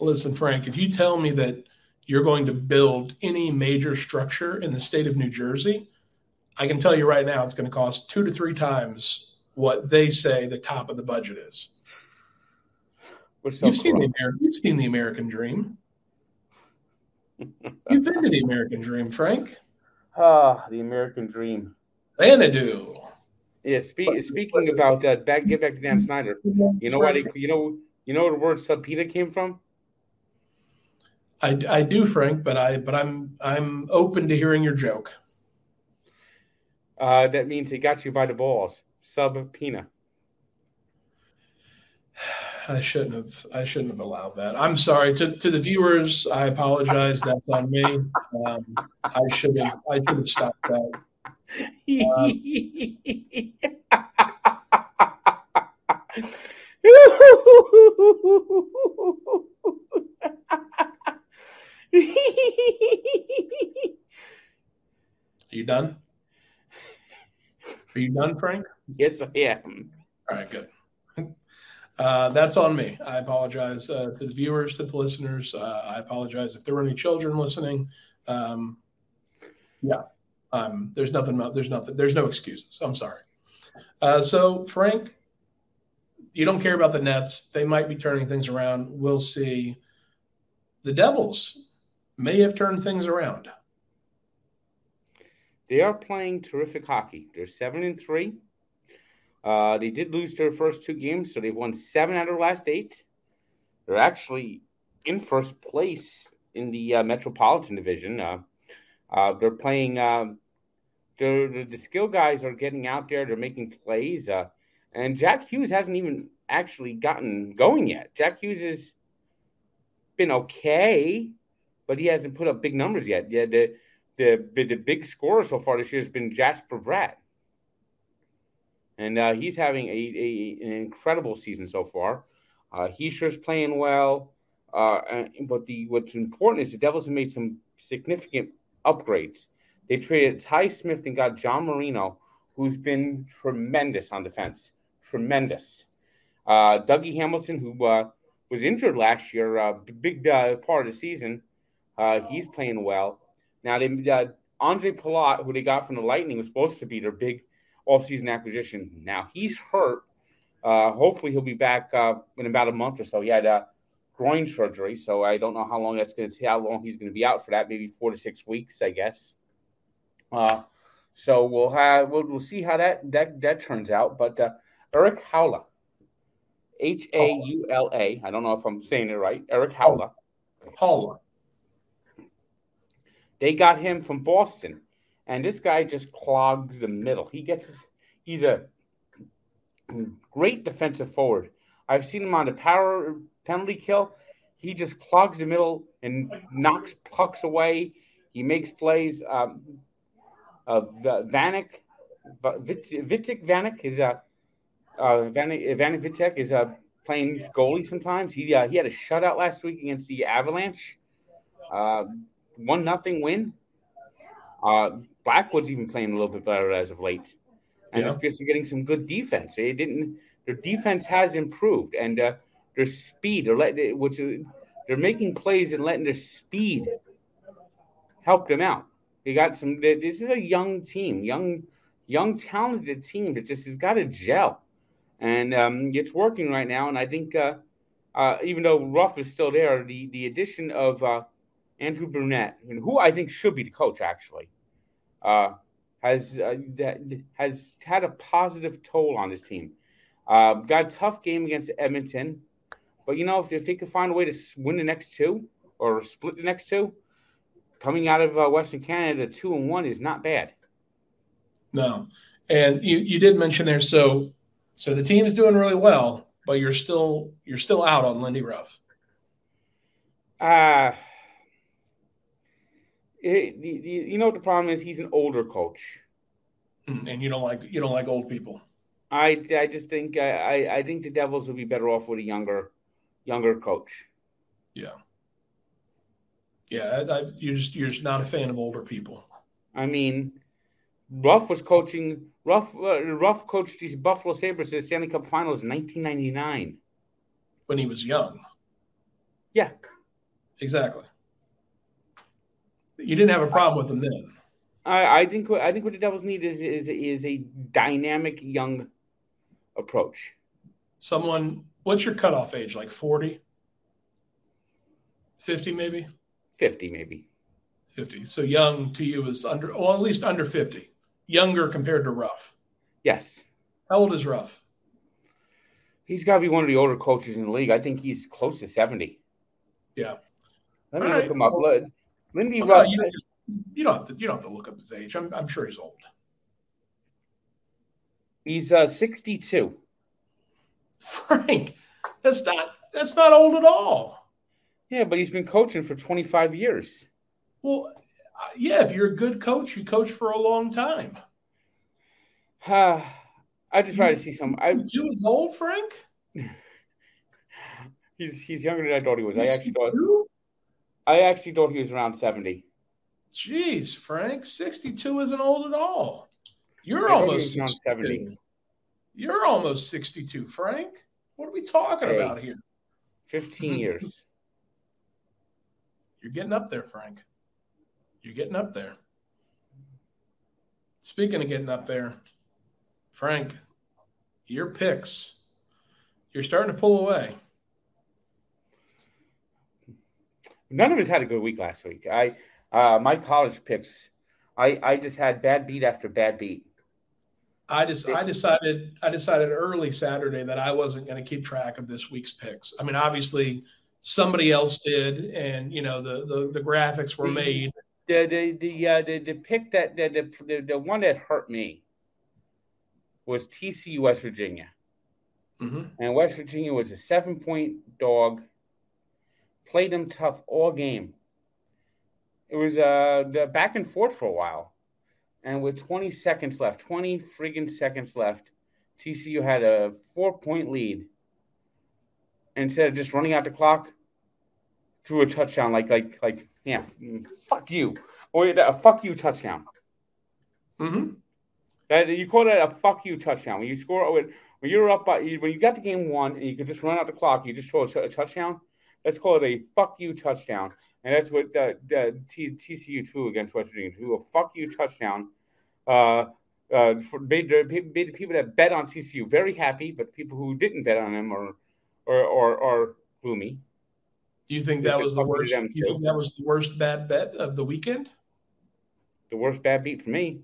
[0.00, 1.64] Listen, Frank, if you tell me that
[2.06, 5.88] you're going to build any major structure in the state of New Jersey,
[6.58, 9.88] I can tell you right now it's going to cost two to three times what
[9.88, 11.68] they say the top of the budget is.
[13.50, 15.76] So you've seen the American, you've seen the American Dream.
[17.38, 19.58] you've been to the American Dream, Frank.
[20.16, 21.74] Ah, the American Dream.
[22.20, 23.00] Xanadu.
[23.64, 23.80] Yeah.
[23.80, 26.38] Speak, speaking about that, back get back to Dan Snyder.
[26.44, 27.16] You know what?
[27.36, 29.60] You know you know where the word subpoena came from.
[31.40, 35.12] I, I do, Frank, but I but I'm I'm open to hearing your joke.
[37.00, 38.82] Uh, that means he got you by the balls.
[39.00, 39.88] Subpoena.
[42.68, 43.46] I shouldn't have.
[43.52, 44.58] I shouldn't have allowed that.
[44.60, 46.26] I'm sorry to, to the viewers.
[46.26, 47.20] I apologize.
[47.20, 47.84] That's on me.
[48.46, 48.64] Um,
[49.04, 49.80] I should have.
[49.90, 50.92] I should have stopped that.
[65.52, 65.96] Are you done?
[67.94, 68.66] Are you done, Frank?
[68.96, 69.90] Yes, I am.
[70.30, 70.68] All right, good.
[72.02, 72.98] Uh, that's on me.
[73.06, 75.54] I apologize uh, to the viewers, to the listeners.
[75.54, 77.88] Uh, I apologize if there were any children listening.
[78.26, 78.78] Um,
[79.82, 80.02] yeah,
[80.52, 81.38] um, there's nothing.
[81.54, 81.96] There's nothing.
[81.96, 82.80] There's no excuses.
[82.82, 83.20] I'm sorry.
[84.00, 85.14] Uh, so, Frank,
[86.32, 87.44] you don't care about the Nets.
[87.52, 88.88] They might be turning things around.
[88.90, 89.78] We'll see.
[90.82, 91.56] The Devils
[92.16, 93.48] may have turned things around.
[95.68, 97.28] They are playing terrific hockey.
[97.32, 98.34] They're seven and three.
[99.44, 102.38] Uh, they did lose their first two games, so they've won seven out of their
[102.38, 103.02] last eight.
[103.86, 104.62] They're actually
[105.04, 108.20] in first place in the uh, Metropolitan Division.
[108.20, 108.38] Uh,
[109.10, 109.98] uh they're playing.
[109.98, 110.34] Uh,
[111.18, 113.24] they're, the skill guys are getting out there.
[113.24, 114.46] They're making plays, uh,
[114.92, 118.14] and Jack Hughes hasn't even actually gotten going yet.
[118.14, 118.92] Jack Hughes has
[120.16, 121.30] been okay,
[121.86, 123.30] but he hasn't put up big numbers yet.
[123.30, 123.74] Yeah, the
[124.18, 127.14] the the big scorer so far this year has been Jesper Bratt
[128.98, 132.24] and uh, he's having a, a, an incredible season so far.
[132.72, 134.32] Uh, Hischier's playing well,
[134.72, 138.50] uh, but the what's important is the Devils have made some significant
[138.84, 139.48] upgrades.
[139.88, 142.18] They traded Ty Smith and got John Marino,
[142.56, 144.72] who's been tremendous on defense,
[145.08, 145.84] tremendous.
[146.46, 148.08] Uh, Dougie Hamilton, who uh,
[148.50, 151.42] was injured last year, uh, big uh, part of the season,
[151.98, 153.20] uh, he's playing well.
[153.64, 154.26] Now they uh,
[154.60, 157.42] Andre Palat, who they got from the Lightning, was supposed to be their big
[157.88, 158.90] offseason acquisition.
[159.04, 160.02] Now he's hurt.
[160.62, 163.20] Uh, hopefully he'll be back uh, in about a month or so.
[163.20, 163.66] He had a
[164.16, 166.48] groin surgery, so I don't know how long that's going to take.
[166.48, 167.68] How long he's going to be out for that?
[167.68, 169.34] Maybe four to six weeks, I guess.
[170.30, 170.62] Uh,
[171.12, 174.18] so we'll have we'll, we'll see how that that that turns out.
[174.18, 174.50] But uh,
[174.94, 175.64] Erik Haula,
[176.78, 178.20] H A U L A.
[178.24, 179.42] I don't know if I'm saying it right.
[179.48, 180.12] Erik Haula.
[180.80, 181.18] Haula.
[183.40, 184.82] They got him from Boston
[185.26, 187.28] and this guy just clogs the middle.
[187.28, 187.70] He gets
[188.24, 188.62] he's a
[190.30, 191.50] great defensive forward.
[191.88, 194.12] I've seen him on the power penalty kill.
[194.56, 197.92] He just clogs the middle and knocks pucks away.
[198.32, 199.22] He makes plays.
[199.28, 199.60] Um,
[200.66, 201.80] uh, Vanek,
[202.42, 204.22] Vitek Vanek is a
[204.98, 208.32] uh, Vanek, Vanek Vitek is a playing goalie sometimes.
[208.32, 210.98] He uh, he had a shutout last week against the Avalanche.
[211.72, 212.04] Uh,
[212.56, 213.52] one nothing win.
[214.62, 214.90] Uh,
[215.24, 217.34] Blackwood's even playing a little bit better as of late,
[217.92, 218.10] and yeah.
[218.10, 219.54] it's because they're getting some good defense.
[219.54, 220.18] They didn't.
[220.46, 222.32] Their defense has improved, and uh,
[222.76, 224.18] their speed, they're letting, which
[224.88, 226.88] they're making plays and letting their speed
[228.22, 228.86] help them out.
[229.24, 229.80] They got some.
[229.80, 231.62] This is a young team, young,
[232.06, 234.62] young talented team that just has got to gel,
[235.20, 236.88] and um, it's working right now.
[236.88, 237.54] And I think, uh,
[238.14, 241.22] uh, even though Ruff is still there, the the addition of uh,
[241.78, 244.48] Andrew Brunette, who I think should be the coach actually,
[245.24, 245.54] uh,
[246.02, 246.56] has uh,
[247.34, 249.72] has had a positive toll on his team.
[250.26, 252.40] Uh, got a tough game against Edmonton,
[253.06, 255.44] but you know if, if they could find a way to win the next two
[255.78, 256.92] or split the next two,
[257.80, 260.52] coming out of uh, Western Canada, two and one is not bad.
[261.72, 262.08] No,
[262.48, 264.32] and you you did mention there so
[264.74, 268.80] so the team's doing really well, but you're still you're still out on Lindy Ruff.
[270.40, 270.92] Uh
[273.22, 274.80] it, you know what the problem is?
[274.80, 276.00] He's an older coach.
[276.88, 278.60] Hmm, and you don't like you don't like old people.
[279.10, 282.22] I I just think I I think the Devils would be better off with a
[282.22, 282.72] younger
[283.24, 284.06] younger coach.
[284.74, 284.96] Yeah.
[286.68, 289.26] Yeah, I, I, you're just you're just not a fan of older people.
[289.74, 290.32] I mean,
[291.10, 292.26] Ruff was coaching.
[292.44, 296.78] Ruff uh, Ruff coached these Buffalo Sabres to the Stanley Cup Finals in 1999
[297.66, 298.40] when he was young.
[299.54, 299.70] Yeah,
[300.60, 301.04] exactly.
[303.04, 304.32] You didn't have a problem with him then.
[304.84, 308.88] I, I think I think what the Devils need is is is a dynamic young
[309.76, 310.34] approach.
[310.98, 312.76] Someone, what's your cutoff age?
[312.76, 313.40] Like 40?
[315.38, 316.06] 50 maybe?
[316.58, 317.24] 50 maybe.
[317.90, 318.24] 50.
[318.24, 320.90] So young to you is under, well, at least under 50.
[321.26, 322.54] Younger compared to Ruff.
[323.02, 323.42] Yes.
[323.90, 324.62] How old is Ruff?
[326.04, 327.70] He's got to be one of the older coaches in the league.
[327.70, 329.20] I think he's close to 70.
[329.96, 330.14] Yeah.
[330.92, 331.30] Let me All look right.
[331.30, 331.52] him up.
[331.54, 331.86] Well,
[332.34, 332.88] Lindy well, Ruff.
[332.88, 333.10] You,
[333.74, 335.14] you, don't have to, you don't have to look up his age.
[335.14, 335.94] I'm, I'm sure he's old.
[338.44, 339.76] He's uh, 62.
[341.00, 341.74] Frank,
[342.22, 344.30] that's not that's not old at all.
[344.90, 347.06] Yeah, but he's been coaching for 25 years.
[347.62, 351.16] Well, uh, yeah, if you're a good coach, you coach for a long time.
[352.66, 353.00] Uh,
[353.72, 354.56] I just try to see some.
[354.60, 355.94] I you was old, Frank.
[358.18, 359.38] he's he's younger than I thought he was.
[359.38, 359.94] I actually thought.
[361.06, 362.64] I actually thought he was around 70.
[363.32, 366.28] Jeez, Frank, 62 isn't old at all.
[366.84, 368.38] You're almost 70.
[369.14, 371.04] You're almost 62, Frank.
[371.36, 372.56] What are we talking hey, about here?
[373.26, 374.22] 15 years.
[376.22, 377.24] You're getting up there, Frank.
[378.22, 378.96] You're getting up there.
[381.00, 382.14] Speaking of getting up there,
[383.12, 383.56] Frank,
[384.46, 385.34] your picks,
[386.32, 387.34] you're starting to pull away.
[390.72, 392.06] None of us had a good week last week.
[392.10, 392.36] I
[392.72, 394.10] uh, my college picks,
[394.56, 396.64] I I just had bad beat after bad beat.
[397.68, 401.78] I just I decided I decided early Saturday that I wasn't going to keep track
[401.78, 402.74] of this week's picks.
[402.78, 403.64] I mean, obviously
[404.02, 407.72] somebody else did, and you know the the, the graphics were made.
[408.08, 411.82] The the the uh, the, the pick that the, the the one that hurt me
[413.24, 414.68] was TCU West Virginia,
[415.60, 415.84] mm-hmm.
[415.98, 418.42] and West Virginia was a seven point dog.
[419.72, 421.14] Played them tough all game.
[422.48, 424.72] It was uh back and forth for a while
[425.44, 428.50] and with 20 seconds left, 20 friggin' seconds left,
[428.98, 431.06] TCU had a four point lead.
[432.54, 433.88] And instead of just running out the clock,
[435.04, 436.84] threw a touchdown like like like yeah,
[437.48, 437.96] fuck you.
[438.32, 439.64] Or a fuck you touchdown.
[440.78, 441.14] Mm-hmm.
[441.88, 443.60] That you call that a fuck you touchdown.
[443.60, 444.32] When you score when,
[444.62, 447.06] you're up by when you got the game won and you could just run out
[447.06, 448.60] the clock, you just throw a, a touchdown.
[449.04, 450.72] Let's call it a fuck you touchdown.
[451.04, 451.72] And that's what uh,
[452.28, 453.90] T- TCU threw against West Virginia.
[453.96, 455.28] Threw a fuck you touchdown.
[455.86, 456.26] Uh,
[456.72, 460.56] uh, for, made, made the people that bet on TCU very happy, but people who
[460.56, 461.54] didn't bet on them are,
[462.06, 463.58] or, or, or gloomy.
[464.48, 465.52] Do you think that was the worst?
[465.52, 468.10] Do you think that was the worst bad bet of the weekend?
[469.30, 470.42] The worst bad beat for me.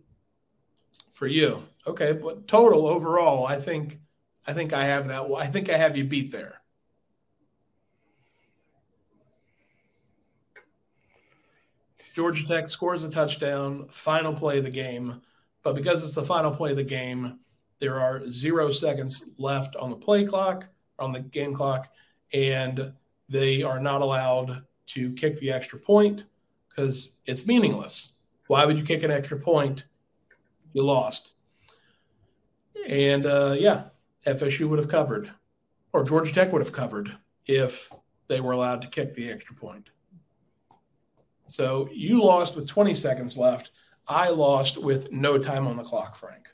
[1.13, 3.99] For you, okay, but total overall, I think,
[4.47, 5.27] I think I have that.
[5.37, 6.58] I think I have you beat there.
[12.19, 15.23] Georgia Tech scores a touchdown, final play of the game.
[15.63, 17.39] But because it's the final play of the game,
[17.79, 20.67] there are zero seconds left on the play clock,
[20.99, 21.93] on the game clock,
[22.33, 22.93] and
[23.29, 26.25] they are not allowed to kick the extra point
[26.69, 28.15] because it's meaningless.
[28.49, 29.85] Why would you kick an extra point?
[30.73, 31.35] You lost.
[32.89, 33.91] And uh, yeah,
[34.27, 35.31] FSU would have covered,
[35.93, 37.93] or Georgia Tech would have covered if
[38.27, 39.91] they were allowed to kick the extra point.
[41.49, 43.71] So you lost with 20 seconds left.
[44.07, 46.49] I lost with no time on the clock, Frank.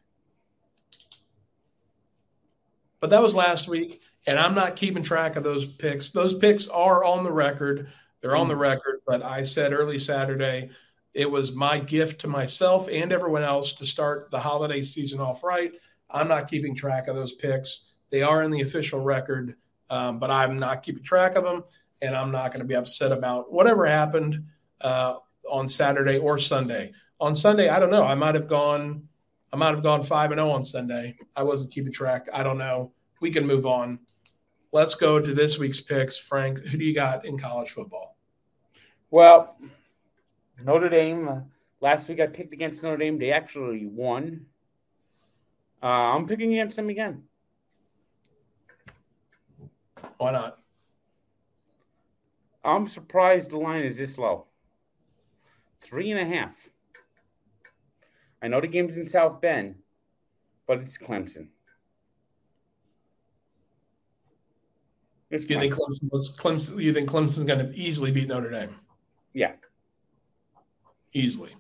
[3.01, 6.11] But that was last week, and I'm not keeping track of those picks.
[6.11, 7.89] Those picks are on the record.
[8.21, 10.71] They're on the record, but I said early Saturday
[11.13, 15.45] it was my gift to myself and everyone else to start the holiday season off
[15.45, 15.77] right.
[16.11, 17.93] I'm not keeping track of those picks.
[18.11, 19.55] They are in the official record,
[19.91, 21.65] um, but I'm not keeping track of them,
[22.03, 24.45] and I'm not going to be upset about whatever happened
[24.81, 25.17] uh,
[25.51, 26.93] on Saturday or Sunday.
[27.21, 28.05] On Sunday, I don't know.
[28.05, 29.09] I might have gone.
[29.53, 31.17] I might have gone five and zero oh on Sunday.
[31.37, 32.29] I wasn't keeping track.
[32.33, 32.93] I don't know.
[33.21, 34.01] We can move on.
[34.73, 36.19] Let's go to this week's picks.
[36.19, 38.17] Frank, who do you got in college football?
[39.11, 39.57] Well,
[40.63, 41.45] Notre Dame.
[41.81, 43.19] Last week I picked against Notre Dame.
[43.19, 44.47] They actually won.
[45.83, 47.23] Uh, I'm picking against them again.
[50.19, 50.59] Why not?
[52.65, 54.47] I'm surprised the line is this low.
[55.85, 56.71] Three and a half.
[58.43, 59.77] I know the game's in South Bend,
[60.67, 61.49] but it's Clemson.
[65.31, 66.83] It's you think Clemson, Clemson?
[66.83, 68.77] You think Clemson's going to easily beat Notre Dame?
[69.33, 69.53] Yeah,
[71.13, 71.55] easily.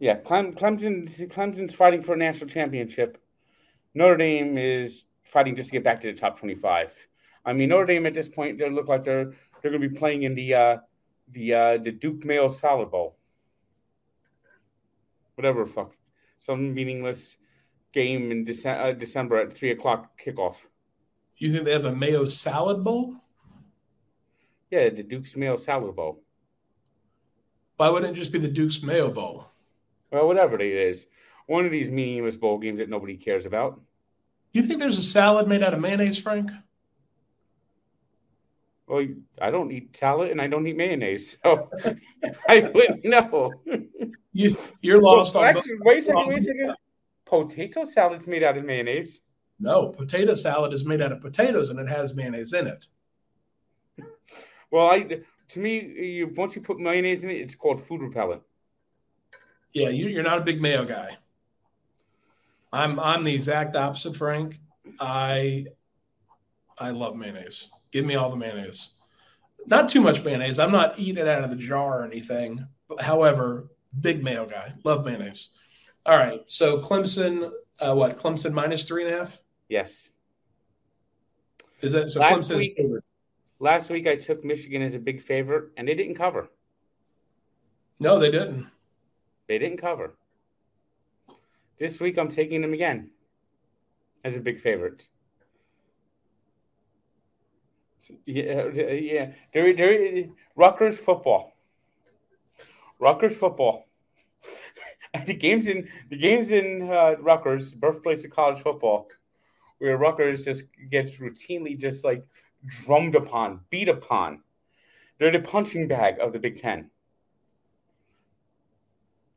[0.00, 3.22] Yeah, Clem, Clemson's Clemson's fighting for a national championship.
[3.94, 6.92] Notre Dame is fighting just to get back to the top twenty-five.
[7.44, 9.96] I mean, Notre Dame at this point they look like they're they're going to be
[9.96, 10.76] playing in the uh,
[11.30, 13.16] the uh, the Duke Mayo Salad Bowl,
[15.34, 15.92] whatever fuck,
[16.38, 17.36] some meaningless
[17.92, 20.56] game in Dece- uh, December at three o'clock kickoff.
[21.36, 23.14] You think they have a Mayo Salad Bowl?
[24.70, 26.22] Yeah, the Duke's Mayo Salad Bowl.
[27.76, 29.46] Why wouldn't it just be the Duke's Mayo Bowl?
[30.10, 31.06] Well, whatever it is,
[31.46, 33.80] one of these meaningless bowl games that nobody cares about.
[34.52, 36.50] You think there's a salad made out of mayonnaise, Frank?
[38.86, 39.06] Well,
[39.40, 41.70] I don't eat salad and I don't eat mayonnaise, so
[42.48, 43.52] I wouldn't know.
[44.32, 45.56] You, you're lost well, on.
[45.56, 46.28] Actually, wait a second.
[46.28, 46.76] Wait a second.
[47.24, 49.20] Potato salad's made out of mayonnaise.
[49.60, 52.86] No, potato salad is made out of potatoes and it has mayonnaise in it.
[54.70, 58.42] Well, I to me, you once you put mayonnaise in it, it's called food repellent.
[59.72, 61.16] Yeah, you, are not a big mayo guy.
[62.72, 64.58] I'm I'm the exact opposite, Frank.
[64.98, 65.66] I
[66.78, 67.70] I love mayonnaise.
[67.92, 68.90] Give me all the mayonnaise.
[69.66, 70.58] Not too much mayonnaise.
[70.58, 72.66] I'm not eating it out of the jar or anything.
[72.88, 73.68] But, however,
[74.00, 74.72] big mayo guy.
[74.84, 75.50] Love mayonnaise.
[76.06, 76.42] All right.
[76.46, 78.18] So Clemson, uh, what?
[78.18, 79.40] Clemson minus three and a half.
[79.68, 80.10] Yes.
[81.80, 82.20] Is that so?
[82.20, 82.78] Last Clemson week,
[83.58, 86.48] last week I took Michigan as a big favorite, and they didn't cover.
[87.98, 88.66] No, they didn't.
[89.48, 90.14] They didn't cover.
[91.78, 93.10] This week I'm taking them again
[94.24, 95.06] as a big favorite.
[98.26, 99.32] Yeah, yeah.
[99.52, 100.24] There, there.
[100.56, 101.51] Rutgers football.
[103.02, 103.88] Rutgers football.
[105.26, 109.08] the games in the games in uh, Rutgers, birthplace of college football,
[109.78, 112.24] where Rutgers just gets routinely just like
[112.64, 114.42] drummed upon, beat upon.
[115.18, 116.90] They're the punching bag of the Big Ten.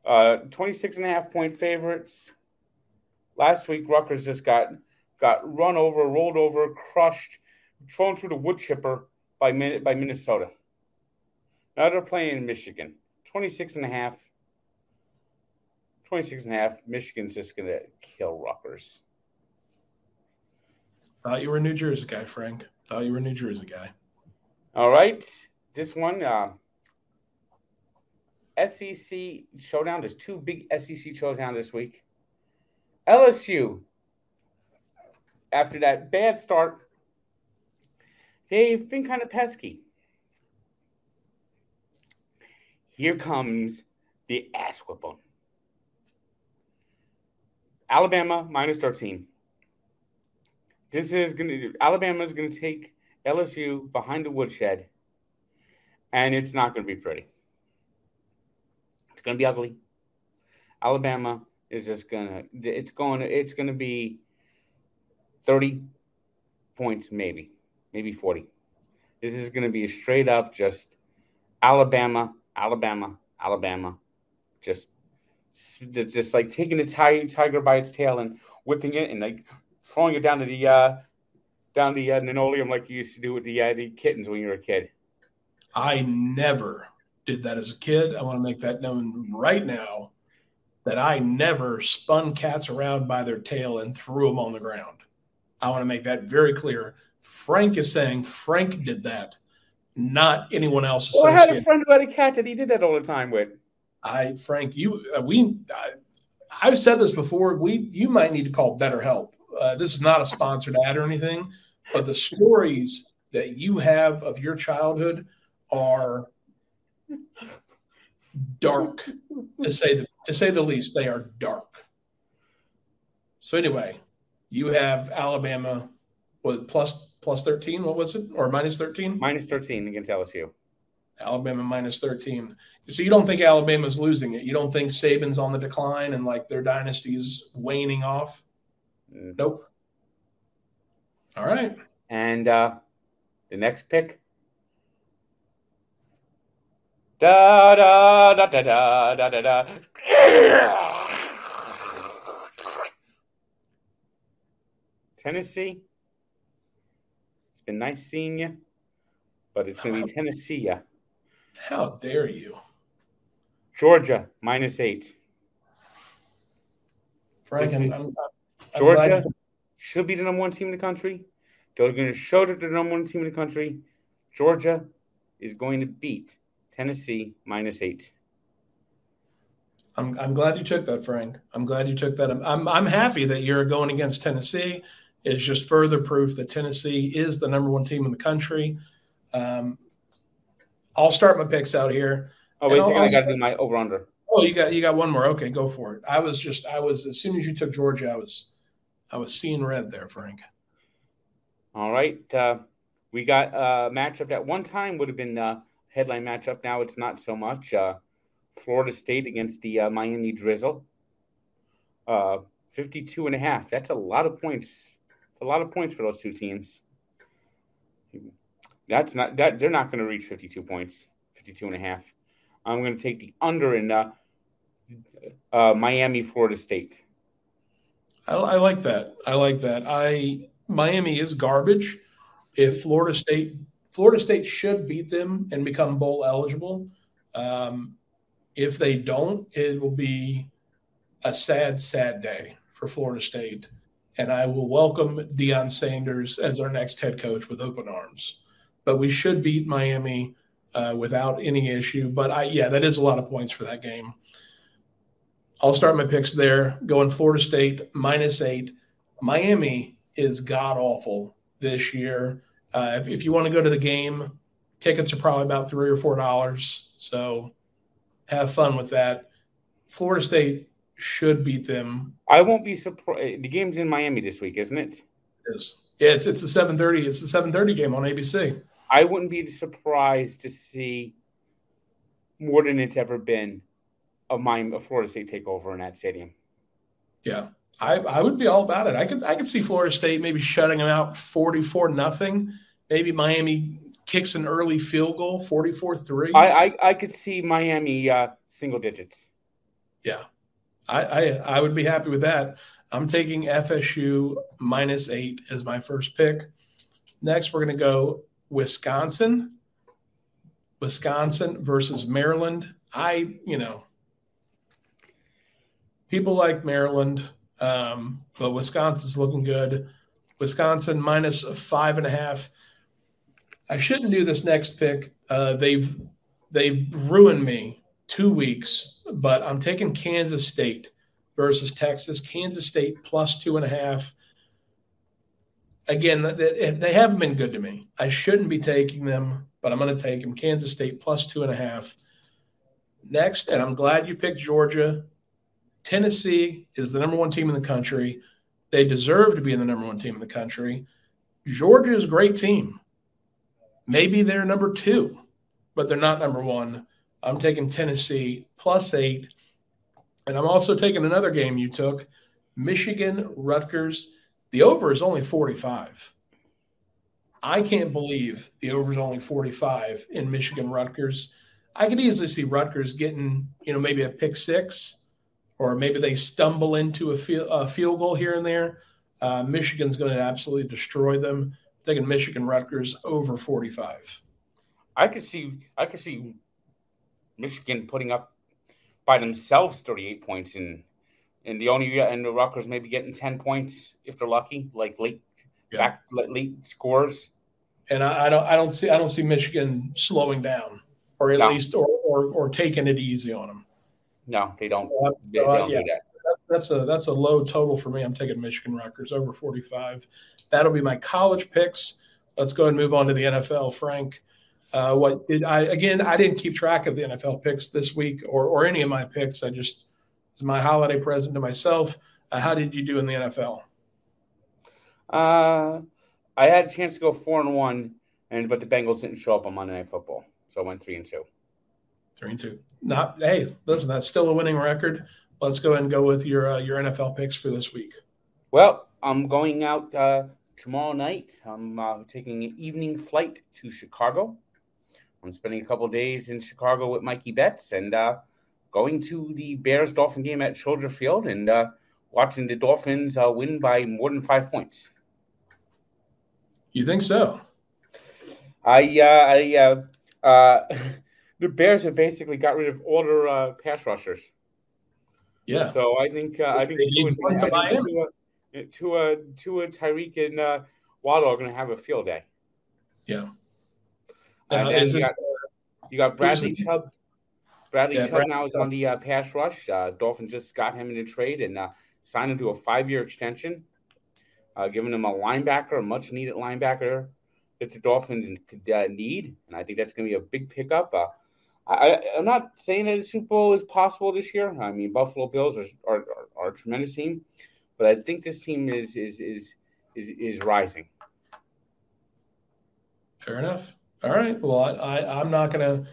[0.04, 2.32] Uh, 26 and a half point favorites.
[3.36, 4.68] Last week, Rutgers just got
[5.20, 7.38] got run over, rolled over, crushed,
[7.90, 9.08] thrown through the wood chipper
[9.40, 9.50] by
[9.80, 10.50] by Minnesota.
[11.76, 12.94] Now they're playing in Michigan.
[13.30, 14.16] 26 and a half.
[16.06, 16.76] 26 and a half.
[16.86, 19.02] Michigan's just going to kill Rutgers.
[21.24, 22.66] Thought you were a New Jersey guy, Frank.
[22.88, 23.90] Thought you were a New Jersey guy.
[24.74, 25.28] All right.
[25.74, 26.50] This one, uh,
[28.64, 29.18] SEC
[29.58, 30.00] showdown.
[30.00, 32.02] There's two big SEC showdown this week.
[33.06, 33.80] LSU,
[35.52, 36.88] after that bad start,
[38.50, 39.80] they've been kind of pesky.
[42.96, 43.84] Here comes
[44.26, 45.18] the ass whooping.
[47.88, 49.26] Alabama minus 13.
[50.90, 52.94] This is going to Alabama is going to take
[53.26, 54.86] LSU behind the woodshed,
[56.12, 57.26] and it's not going to be pretty.
[59.12, 59.76] It's going to be ugly.
[60.82, 64.20] Alabama is just gonna it's going to it's going to be
[65.44, 65.82] 30
[66.76, 67.50] points maybe
[67.92, 68.46] maybe 40
[69.20, 70.94] this is going to be a straight up just
[71.62, 73.96] alabama alabama alabama
[74.62, 74.88] just
[75.90, 79.44] just like taking the tiger by its tail and whipping it and like
[79.84, 80.96] throwing it down to the uh
[81.74, 84.40] down the uh, linoleum like you used to do with the uh, the kittens when
[84.40, 84.88] you were a kid
[85.74, 86.88] i never
[87.26, 90.10] did that as a kid i want to make that known right now
[90.86, 94.98] that I never spun cats around by their tail and threw them on the ground.
[95.60, 96.94] I want to make that very clear.
[97.20, 99.36] Frank is saying Frank did that,
[99.96, 101.10] not anyone else.
[101.12, 103.06] Well, I had a friend who had a cat that he did that all the
[103.06, 103.48] time with.
[104.02, 107.56] I, Frank, you, uh, we, I, have said this before.
[107.56, 109.30] We, you might need to call BetterHelp.
[109.58, 111.50] Uh, this is not a sponsored ad or anything,
[111.92, 115.26] but the stories that you have of your childhood
[115.70, 116.26] are
[118.60, 119.08] dark
[119.62, 120.94] to say the to say the least.
[120.94, 121.84] They are dark.
[123.40, 123.98] So anyway,
[124.50, 125.88] you have Alabama
[126.68, 128.24] plus plus 13 what was it?
[128.36, 130.48] Or minus 13 minus 13 against lsu
[131.18, 132.54] alabama minus 13
[132.88, 134.44] so you don't think alabama's losing it?
[134.44, 138.44] You don't think saban's on the decline and like their dynasty's waning off?
[139.12, 139.36] Mm.
[139.36, 139.68] nope.
[141.36, 141.76] All right.
[142.08, 142.76] And uh
[143.50, 144.20] the next pick.
[147.18, 149.66] Da da da da da da da da.
[155.16, 155.85] Tennessee.
[157.66, 158.56] Been nice seeing you,
[159.52, 160.56] but it's going to be Tennessee.
[160.56, 160.78] Yeah.
[161.58, 162.56] How dare you?
[163.76, 165.16] Georgia minus eight.
[167.44, 169.24] Frank, I'm, I'm, I'm Georgia glad
[169.76, 171.24] should be the number one team in the country.
[171.76, 173.80] They're going to show that they're the number one team in the country.
[174.32, 174.84] Georgia
[175.40, 176.38] is going to beat
[176.72, 178.12] Tennessee minus eight.
[179.96, 181.38] I'm, I'm glad you took that, Frank.
[181.52, 182.30] I'm glad you took that.
[182.30, 184.82] I'm, I'm, I'm happy that you're going against Tennessee.
[185.26, 188.78] It's just further proof that Tennessee is the number one team in the country.
[189.34, 189.76] Um,
[190.94, 192.30] I'll start my picks out here.
[192.60, 194.06] Oh wait, a second, I got to do my over under.
[194.30, 195.26] Oh, you got you got one more.
[195.26, 196.02] Okay, go for it.
[196.08, 198.50] I was just I was as soon as you took Georgia, I was
[199.10, 200.40] I was seeing red there, Frank.
[201.74, 202.58] All right, uh,
[203.10, 206.62] we got a matchup that one time would have been a headline matchup.
[206.62, 207.74] Now it's not so much.
[207.74, 207.94] Uh,
[208.64, 210.84] Florida State against the uh, Miami Drizzle.
[212.06, 212.38] Uh,
[212.70, 213.68] 52 and a half.
[213.68, 214.95] That's a lot of points.
[215.36, 216.80] It's a lot of points for those two teams.
[218.88, 222.02] That's not that they're not going to reach 52 points, 52 and a half.
[222.64, 224.12] I'm going to take the under in uh,
[225.52, 227.02] uh, Miami, Florida State.
[228.26, 229.14] I, I like that.
[229.26, 229.82] I like that.
[229.86, 231.98] I Miami is garbage.
[232.54, 233.56] If Florida State
[233.90, 236.88] Florida State should beat them and become bowl eligible.
[237.34, 237.96] Um,
[238.54, 240.48] if they don't, it will be
[241.24, 243.68] a sad, sad day for Florida State.
[244.18, 248.38] And I will welcome Deion Sanders as our next head coach with open arms.
[248.84, 250.34] But we should beat Miami
[250.74, 252.08] uh, without any issue.
[252.08, 254.14] But I, yeah, that is a lot of points for that game.
[255.60, 256.78] I'll start my picks there.
[256.86, 258.74] Going Florida State minus eight.
[259.20, 262.42] Miami is god awful this year.
[262.72, 264.32] Uh, if, if you want to go to the game,
[264.80, 266.90] tickets are probably about three or four dollars.
[266.98, 267.54] So
[268.26, 269.30] have fun with that.
[269.88, 272.14] Florida State should beat them.
[272.30, 273.42] I won't be surprised.
[273.42, 274.96] The game's in Miami this week, isn't it?
[274.96, 275.76] It is.
[275.98, 277.06] Yeah, it's it's a seven thirty.
[277.06, 278.60] It's a seven thirty game on ABC.
[278.90, 281.14] I wouldn't be surprised to see
[282.38, 283.62] more than it's ever been
[284.28, 286.32] of Miami, a Florida State takeover in that stadium.
[287.22, 287.48] Yeah,
[287.80, 288.96] I, I would be all about it.
[288.96, 292.52] I could I could see Florida State maybe shutting them out forty four nothing.
[292.90, 296.30] Maybe Miami kicks an early field goal, 44-3.
[296.34, 299.26] I, I, I could see Miami uh, single digits.
[300.04, 300.22] Yeah,
[300.88, 301.22] I, I
[301.56, 302.56] I would be happy with that.
[302.92, 306.42] I'm taking FSU minus eight as my first pick.
[307.20, 309.56] Next, we're going to go Wisconsin.
[310.80, 312.74] Wisconsin versus Maryland.
[312.92, 313.84] I, you know,
[316.08, 317.28] people like Maryland,
[317.60, 319.88] um, but Wisconsin's looking good.
[320.38, 322.50] Wisconsin minus five and a half.
[323.68, 325.14] I shouldn't do this next pick.
[325.28, 325.96] Uh, they've
[326.50, 330.90] they've ruined me two weeks, but I'm taking Kansas State
[331.36, 332.20] versus Texas.
[332.20, 334.12] Kansas State plus two and a half.
[335.88, 337.88] Again, they haven't been good to me.
[337.98, 340.34] I shouldn't be taking them, but I'm going to take them.
[340.34, 341.94] Kansas State plus two and a half.
[343.08, 345.04] Next, and I'm glad you picked Georgia.
[345.84, 348.20] Tennessee is the number one team in the country.
[348.70, 350.86] They deserve to be in the number one team in the country.
[351.46, 352.80] Georgia is a great team.
[353.86, 355.20] Maybe they're number two,
[355.76, 356.88] but they're not number one.
[357.22, 359.28] I'm taking Tennessee plus eight.
[360.26, 362.06] And I'm also taking another game you took
[362.56, 364.12] Michigan, Rutgers.
[364.50, 366.14] The over is only 45.
[367.42, 371.32] I can't believe the over is only 45 in Michigan, Rutgers.
[371.76, 374.96] I could easily see Rutgers getting, you know, maybe a pick six,
[375.58, 378.78] or maybe they stumble into a field, a field goal here and there.
[379.20, 381.52] Uh, Michigan's going to absolutely destroy them.
[381.54, 384.22] I'm taking Michigan, Rutgers over 45.
[384.96, 386.34] I could see, I could see
[387.38, 388.32] Michigan putting up
[389.04, 390.82] by themselves 38 points in
[391.44, 395.22] and the only and the Rutgers maybe getting 10 points if they're lucky, like late
[395.70, 395.78] yeah.
[395.78, 397.30] back late scores.
[397.88, 400.80] And I, I, don't I don't see I don't see Michigan slowing down
[401.18, 401.50] or at no.
[401.50, 403.66] least or, or, or taking it easy on them.
[404.26, 404.88] No, they don't.
[404.88, 406.02] So, they, they don't yeah, do that.
[406.48, 408.02] That's a that's a low total for me.
[408.02, 410.06] I'm taking Michigan Rutgers over 45.
[410.50, 411.98] That'll be my college picks.
[412.36, 414.22] Let's go and move on to the NFL, Frank.
[414.72, 416.00] Uh, what did I again?
[416.00, 419.04] I didn't keep track of the NFL picks this week or or any of my
[419.04, 419.42] picks.
[419.42, 419.84] I just
[420.40, 421.96] my holiday present to myself.
[422.30, 423.62] Uh, how did you do in the NFL?
[425.08, 425.80] Uh,
[426.36, 427.94] I had a chance to go four and one,
[428.30, 430.96] and but the Bengals didn't show up on Monday Night Football, so I went three
[430.96, 431.24] and two.
[432.16, 432.58] Three and two.
[432.82, 435.06] Not hey, listen, that's still a winning record.
[435.40, 437.94] Let's go ahead and go with your uh, your NFL picks for this week.
[438.50, 440.24] Well, I'm going out uh,
[440.56, 441.32] tomorrow night.
[441.44, 444.36] I'm uh, taking an evening flight to Chicago.
[445.22, 448.16] I'm spending a couple days in Chicago with Mikey Betts and uh,
[448.70, 451.66] going to the Bears Dolphin game at Soldier Field and uh,
[452.10, 454.88] watching the Dolphins uh, win by more than five points.
[456.72, 457.40] You think so?
[458.64, 459.82] I, uh, I,
[460.22, 460.68] uh,
[461.38, 464.22] the Bears have basically got rid of all their uh, pass rushers.
[465.46, 465.70] Yeah.
[465.70, 470.26] So I think uh, I think Tua is gonna, I think Tua, Tua, Tua, Tyreek,
[470.26, 470.60] and uh,
[471.02, 472.24] Waddle are going to have a field day.
[473.06, 473.28] Yeah.
[474.50, 475.12] And then you, got,
[475.90, 476.90] you got Bradley Chubb.
[477.72, 479.68] Bradley yeah, Chubb Brad, now is on the uh, pass rush.
[479.68, 481.68] Uh, Dolphins just got him in a trade and uh,
[482.04, 483.64] signed him to a five-year extension,
[484.56, 487.08] uh, giving him a linebacker, a much-needed linebacker
[487.60, 490.92] that the Dolphins uh, need, and I think that's going to be a big pickup.
[490.94, 491.06] Uh,
[491.66, 494.50] I, am not saying that the Super Bowl is possible this year.
[494.60, 497.22] I mean, Buffalo Bills are, are, are, are, a tremendous team,
[497.76, 499.54] but I think this team is is is
[499.94, 500.86] is, is rising.
[503.18, 503.74] Fair enough.
[504.02, 504.40] All right.
[504.40, 505.86] Well, I, I I'm not gonna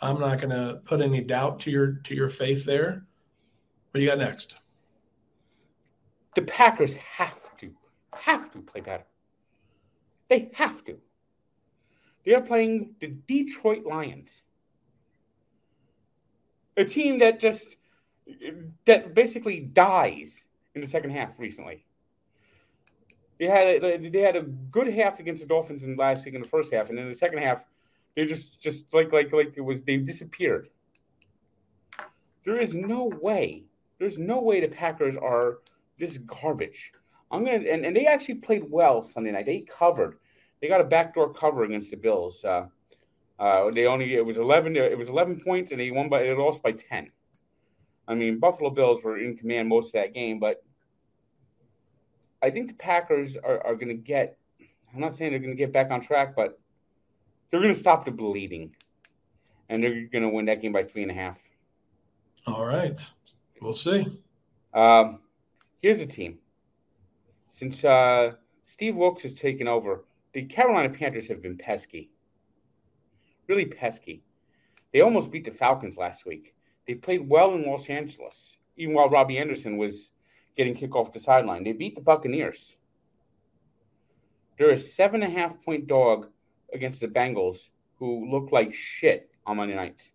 [0.00, 3.06] I'm not gonna put any doubt to your to your faith there.
[3.90, 4.56] What do you got next?
[6.34, 7.72] The Packers have to
[8.14, 9.04] have to play better.
[10.28, 10.98] They have to.
[12.24, 14.42] They are playing the Detroit Lions,
[16.76, 17.76] a team that just
[18.84, 20.44] that basically dies
[20.74, 21.84] in the second half recently.
[23.38, 26.42] They had a, they had a good half against the Dolphins in last week in
[26.42, 27.64] the first half, and in the second half,
[28.16, 30.68] they just just like like like it was they disappeared.
[32.44, 33.64] There is no way.
[33.98, 35.58] There's no way the Packers are
[35.98, 36.92] this garbage.
[37.30, 39.46] I'm gonna and, and they actually played well Sunday night.
[39.46, 40.18] They covered.
[40.60, 42.44] They got a backdoor cover against the Bills.
[42.44, 42.66] Uh,
[43.38, 44.74] uh, they only it was eleven.
[44.74, 47.08] It was eleven points, and they won by they lost by ten.
[48.08, 50.64] I mean, Buffalo Bills were in command most of that game, but
[52.42, 54.38] I think the Packers are, are going to get.
[54.92, 56.58] I'm not saying they're going to get back on track, but
[57.50, 58.74] they're going to stop the bleeding,
[59.68, 61.38] and they're going to win that game by three and a half.
[62.46, 63.00] All right,
[63.60, 64.06] we'll see.
[64.72, 65.20] Um,
[65.82, 66.38] here's a team.
[67.46, 68.32] Since uh,
[68.64, 72.10] Steve Wilks has taken over, the Carolina Panthers have been pesky,
[73.48, 74.22] really pesky.
[74.92, 76.54] They almost beat the Falcons last week.
[76.86, 80.12] They played well in Los Angeles, even while Robbie Anderson was
[80.58, 81.62] getting kicked off the sideline.
[81.62, 82.76] They beat the Buccaneers.
[84.58, 86.26] They're a seven and a half point dog
[86.74, 90.10] against the Bengals, who look like shit on Monday night.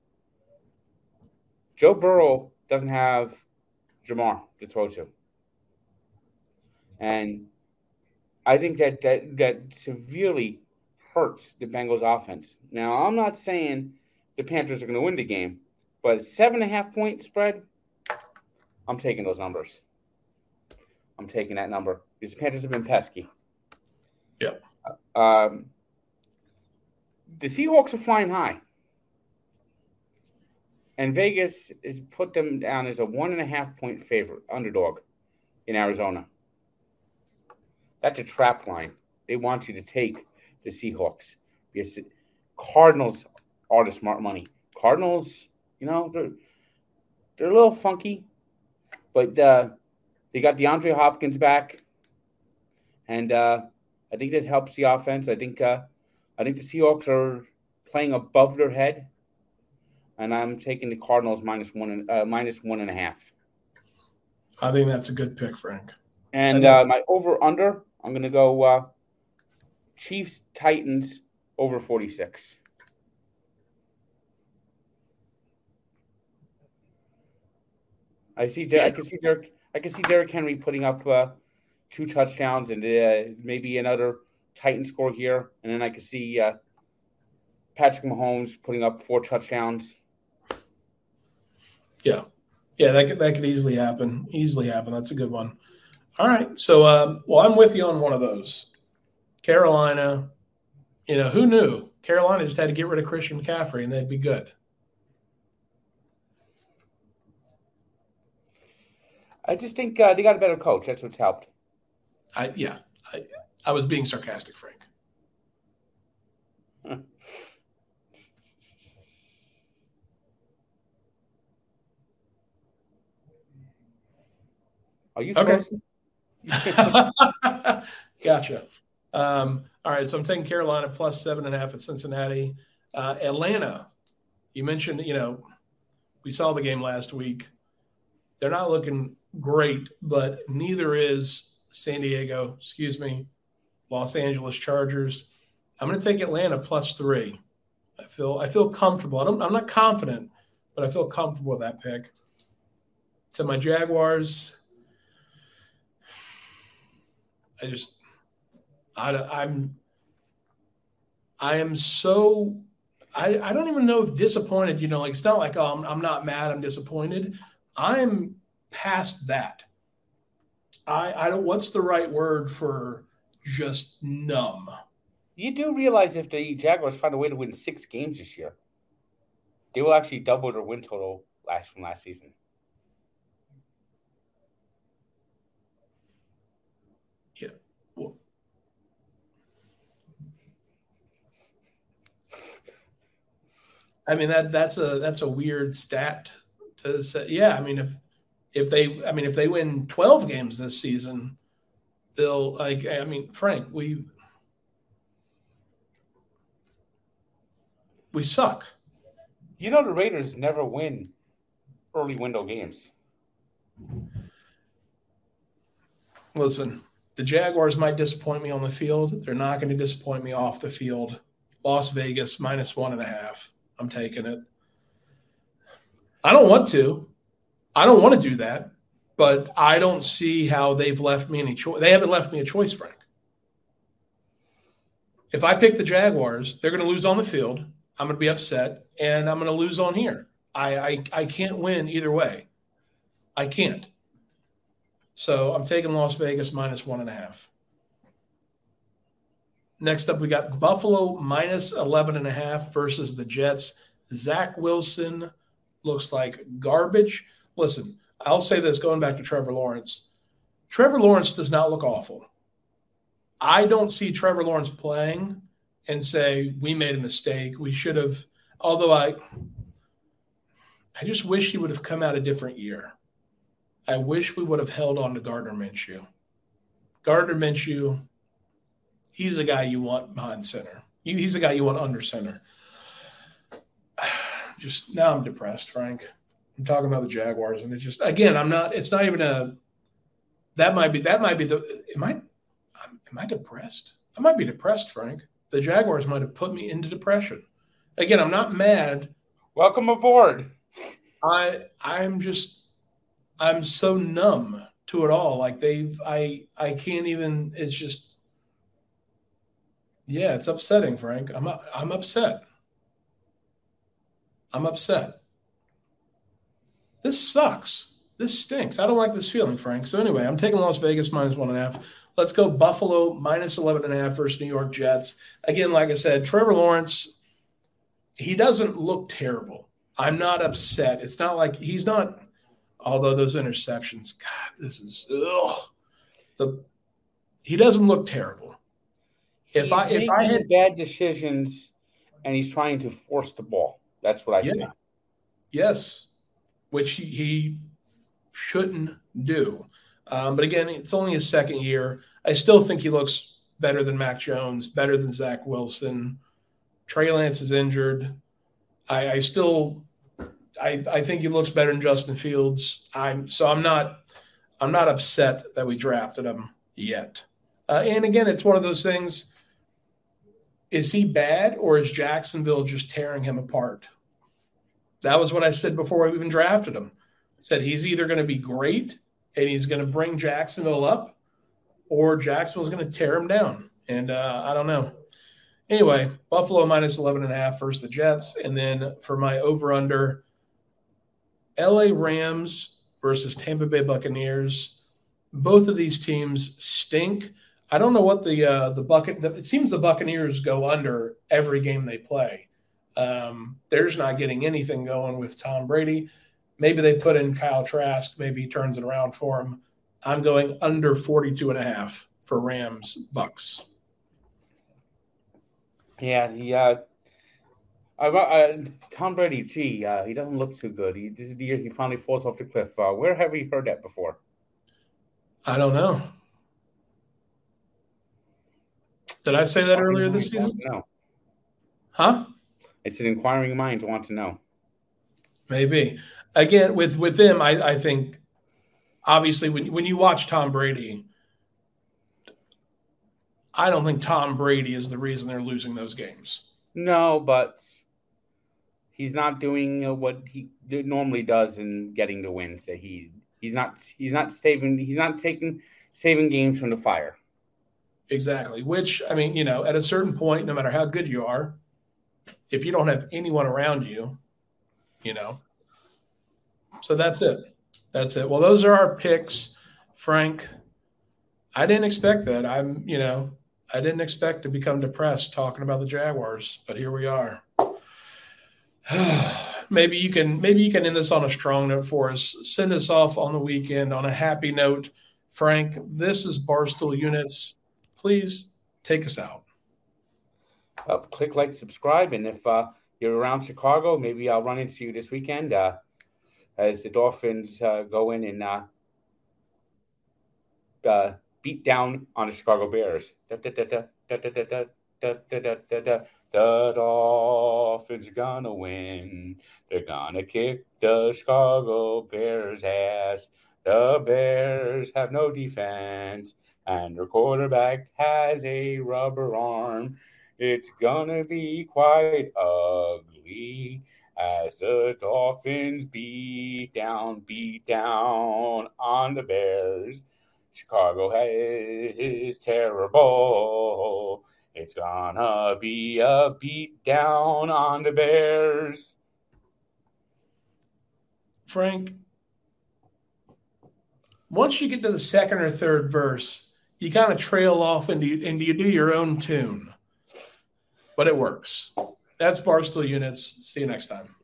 [1.77, 3.41] Joe Burrow doesn't have
[4.05, 5.07] Ja'Marr to throw to.
[6.99, 7.45] And
[8.45, 10.59] I think that, that that severely
[11.13, 12.57] hurts the Bengals offense.
[12.71, 13.93] Now, I'm not saying
[14.37, 15.59] the Panthers are going to win the game,
[16.01, 17.61] but seven and a half point spread,
[18.87, 19.79] I'm taking those numbers.
[21.23, 23.29] I'm taking that number because the Panthers have been pesky.
[24.41, 24.55] Yeah.
[25.15, 25.67] Um,
[27.39, 28.59] the Seahawks are flying high.
[30.97, 34.99] And Vegas has put them down as a one and a half point favorite, underdog
[35.67, 36.25] in Arizona.
[38.01, 38.91] That's a trap line.
[39.29, 40.17] They want you to take
[40.65, 41.37] the Seahawks
[41.71, 41.97] because
[42.57, 43.25] Cardinals
[43.71, 44.45] are the smart money.
[44.77, 45.47] Cardinals,
[45.79, 46.31] you know, they're,
[47.37, 48.25] they're a little funky,
[49.13, 49.69] but uh,
[50.33, 51.79] they got DeAndre Hopkins back,
[53.07, 53.61] and uh,
[54.11, 55.27] I think that helps the offense.
[55.27, 55.81] I think uh,
[56.37, 57.45] I think the Seahawks are
[57.89, 59.07] playing above their head,
[60.17, 63.31] and I'm taking the Cardinals minus one and uh, minus one and a half.
[64.61, 65.91] I think that's a good pick, Frank.
[66.33, 68.85] And uh, my over under, I'm going to go uh,
[69.95, 71.21] Chiefs Titans
[71.59, 72.55] over 46.
[78.35, 78.65] I see.
[78.65, 79.53] Derrick, I can see Derrick.
[79.75, 81.27] I can see Derrick Henry putting up uh,
[81.89, 84.17] two touchdowns and uh, maybe another
[84.55, 86.53] Titan score here, and then I can see uh,
[87.75, 89.95] Patrick Mahomes putting up four touchdowns.
[92.03, 92.23] Yeah,
[92.77, 94.27] yeah, that could that could easily happen.
[94.29, 94.93] Easily happen.
[94.93, 95.57] That's a good one.
[96.19, 98.67] All right, so um, well, I'm with you on one of those.
[99.41, 100.29] Carolina,
[101.07, 101.89] you know, who knew?
[102.01, 104.51] Carolina just had to get rid of Christian McCaffrey and they'd be good.
[109.45, 110.87] I just think uh, they got a better coach.
[110.87, 111.47] That's what's helped.
[112.35, 112.77] I yeah,
[113.13, 113.25] I,
[113.65, 114.79] I was being sarcastic, Frank.
[125.15, 125.33] Are you?
[125.35, 125.59] Okay.
[128.23, 128.65] gotcha.
[129.13, 132.55] Um, all right, so I'm taking Carolina plus seven and a half at Cincinnati.
[132.93, 133.87] Uh, Atlanta,
[134.53, 135.45] you mentioned, you know,
[136.23, 137.47] we saw the game last week.
[138.39, 143.27] They're not looking great, but neither is San Diego, excuse me,
[143.89, 145.27] Los Angeles Chargers.
[145.79, 147.39] I'm going to take Atlanta plus three.
[147.99, 149.19] I feel I feel comfortable.
[149.19, 150.29] I am not confident,
[150.75, 152.11] but I feel comfortable with that pick.
[153.33, 154.55] To my Jaguars,
[157.61, 157.95] I just
[158.95, 159.75] I, I'm
[161.39, 162.55] I am so
[163.15, 164.79] I, I don't even know if disappointed.
[164.79, 166.51] You know, like it's not like oh I'm, I'm not mad.
[166.51, 167.37] I'm disappointed.
[167.75, 168.35] I'm
[168.73, 169.63] past that,
[170.85, 171.43] I I don't.
[171.43, 173.05] What's the right word for
[173.45, 174.69] just numb?
[175.35, 178.55] You do realize if the Jaguars find a way to win six games this year,
[179.73, 182.31] they will actually double their win total last from last season.
[187.35, 187.49] Yeah.
[187.95, 188.15] Well,
[194.07, 196.31] I mean that that's a that's a weird stat
[196.77, 197.27] to say.
[197.29, 197.95] Yeah, I mean if
[198.53, 201.37] if they I mean if they win 12 games this season,
[202.15, 204.05] they'll like I mean Frank, we
[208.11, 208.65] we suck.
[209.57, 211.11] You know the Raiders never win
[211.95, 212.91] early window games.
[216.35, 216.83] Listen,
[217.15, 219.23] the Jaguars might disappoint me on the field.
[219.23, 221.19] They're not going to disappoint me off the field.
[221.63, 223.51] Las Vegas minus one and a half.
[223.79, 224.39] I'm taking it.
[226.23, 227.07] I don't want to.
[227.75, 228.71] I don't want to do that,
[229.17, 231.79] but I don't see how they've left me any choice.
[231.79, 232.97] They haven't left me a choice, Frank.
[235.31, 237.59] If I pick the Jaguars, they're going to lose on the field.
[237.97, 240.27] I'm going to be upset, and I'm going to lose on here.
[240.55, 242.47] I, I I can't win either way.
[243.35, 243.87] I can't.
[245.15, 247.49] So I'm taking Las Vegas minus one and a half.
[249.79, 253.73] Next up, we got Buffalo minus 11 and a half versus the Jets.
[254.13, 255.29] Zach Wilson
[255.83, 257.25] looks like garbage.
[257.55, 260.07] Listen, I'll say this going back to Trevor Lawrence.
[260.69, 262.25] Trevor Lawrence does not look awful.
[263.39, 265.41] I don't see Trevor Lawrence playing
[265.87, 267.59] and say, we made a mistake.
[267.59, 268.23] We should have,
[268.59, 269.15] although I,
[270.99, 272.93] I just wish he would have come out a different year.
[273.87, 276.07] I wish we would have held on to Gardner Minshew.
[277.03, 278.01] Gardner Minshew,
[279.11, 280.83] he's a guy you want behind center.
[281.03, 282.41] He's a guy you want under center.
[284.57, 286.07] Just now I'm depressed, Frank.
[286.57, 288.73] I'm talking about the Jaguars, and it's just again, I'm not.
[288.73, 289.55] It's not even a.
[290.55, 291.01] That might be.
[291.01, 291.83] That might be the.
[291.95, 292.11] Am I?
[292.11, 293.93] Am I depressed?
[294.17, 295.21] I might be depressed, Frank.
[295.49, 297.43] The Jaguars might have put me into depression.
[297.97, 299.13] Again, I'm not mad.
[299.55, 300.51] Welcome aboard.
[301.23, 302.61] I I'm just
[303.39, 305.37] I'm so numb to it all.
[305.37, 307.53] Like they've I I can't even.
[307.55, 308.15] It's just
[310.05, 311.31] yeah, it's upsetting, Frank.
[311.33, 312.43] I'm I'm upset.
[314.53, 315.22] I'm upset.
[317.03, 317.91] This sucks.
[318.17, 318.79] This stinks.
[318.79, 319.85] I don't like this feeling, Frank.
[319.87, 321.85] So anyway, I'm taking Las Vegas minus one and a half.
[322.15, 325.15] Let's go Buffalo minus 11 and a half versus New York Jets.
[325.45, 327.19] Again, like I said, Trevor Lawrence,
[328.15, 329.67] he doesn't look terrible.
[329.97, 331.01] I'm not upset.
[331.01, 332.21] It's not like he's not,
[332.79, 335.57] although those interceptions, God, this is, ugh.
[336.37, 336.63] The,
[337.41, 338.55] he doesn't look terrible
[339.53, 341.71] if I if I had bad decisions
[342.25, 343.79] and he's trying to force the ball.
[344.01, 344.53] That's what I yeah.
[344.53, 344.65] see.
[345.51, 346.07] Yes,
[346.73, 347.57] which he,
[348.35, 348.89] shouldn't
[349.25, 349.63] do.
[350.07, 352.01] Um, but again, it's only his second year.
[352.25, 356.17] I still think he looks better than Mac Jones, better than Zach Wilson.
[356.87, 358.11] Trey Lance is injured.
[358.89, 359.83] I, I still,
[360.59, 362.89] I, I think he looks better than Justin Fields.
[362.95, 363.99] I'm so I'm not,
[364.59, 367.21] I'm not upset that we drafted him yet.
[367.69, 369.45] Uh, and again, it's one of those things
[370.71, 373.85] is he bad or is Jacksonville just tearing him apart?
[375.03, 376.91] That was what I said before I even drafted him.
[376.95, 378.97] I said he's either going to be great
[379.35, 381.17] and he's going to bring Jacksonville up
[381.89, 383.69] or Jacksonville's going to tear him down.
[383.87, 384.91] And uh, I don't know.
[385.69, 388.35] Anyway, Buffalo minus 11 and a half versus the Jets.
[388.43, 390.23] And then for my over under,
[391.59, 394.81] LA Rams versus Tampa Bay Buccaneers.
[395.31, 397.31] Both of these teams stink.
[397.71, 399.23] I don't know what the uh, the bucket.
[399.23, 402.49] It seems the Buccaneers go under every game they play.
[402.95, 406.09] Um, they're not getting anything going with Tom Brady.
[406.59, 408.19] Maybe they put in Kyle Trask.
[408.19, 409.61] Maybe he turns it around for him.
[410.05, 413.65] I'm going under 42 and a half for Rams Bucks.
[415.99, 416.75] Yeah, he, uh,
[417.97, 418.57] I, uh,
[418.91, 420.95] Tom Brady, gee, uh, he doesn't look too good.
[420.95, 422.77] He, this is the year he finally falls off the cliff.
[422.77, 424.17] Uh, where have we heard that before?
[425.45, 426.01] I don't know.
[429.23, 430.57] Did I say that earlier this season?
[430.65, 430.85] No.
[431.91, 432.25] Huh?
[432.83, 434.39] It's an inquiring minds want to know.
[435.49, 435.99] Maybe.
[436.35, 438.19] Again, with with them, I, I think
[439.05, 441.05] obviously when when you watch Tom Brady,
[443.53, 446.41] I don't think Tom Brady is the reason they're losing those games.
[446.73, 447.63] No, but
[448.91, 452.65] he's not doing uh, what he normally does in getting the wins.
[452.65, 453.11] That he
[453.41, 455.61] he's not he's not saving he's not taking
[455.91, 457.15] saving games from the fire.
[458.09, 458.63] Exactly.
[458.63, 461.55] Which, I mean, you know, at a certain point, no matter how good you are,
[462.53, 464.17] if you don't have anyone around you,
[465.01, 465.41] you know,
[466.81, 467.39] so that's it.
[467.91, 468.29] That's it.
[468.29, 469.55] Well, those are our picks,
[469.95, 470.47] Frank.
[471.55, 472.45] I didn't expect that.
[472.45, 473.31] I'm, you know,
[473.73, 477.41] I didn't expect to become depressed talking about the Jaguars, but here we are.
[479.69, 482.35] maybe you can maybe you can end this on a strong note for us.
[482.43, 484.89] Send us off on the weekend on a happy note.
[485.31, 487.55] Frank, this is Barstool Units.
[487.97, 489.42] Please take us out.
[490.87, 492.67] Uh, click like, subscribe, and if uh,
[492.99, 495.77] you're around Chicago, maybe I'll run into you this weekend uh,
[496.57, 498.63] as the Dolphins uh, go in and uh,
[500.87, 503.11] uh, beat down on the Chicago Bears.
[506.33, 509.35] The Dolphins gonna win.
[509.69, 513.27] They're gonna kick the Chicago Bears' ass.
[513.63, 519.97] The Bears have no defense, and their quarterback has a rubber arm.
[520.45, 523.81] It's gonna be quite ugly
[524.19, 530.01] as the Dolphins beat down, beat down on the Bears.
[530.51, 534.25] Chicago is terrible.
[534.53, 538.97] It's gonna be a beat down on the Bears.
[541.45, 541.93] Frank,
[544.29, 548.27] once you get to the second or third verse, you kind of trail off you,
[548.27, 549.72] and you do your own tune,
[551.03, 551.73] but it works.
[552.17, 553.49] That's Barstool Units.
[553.51, 554.15] See you next time.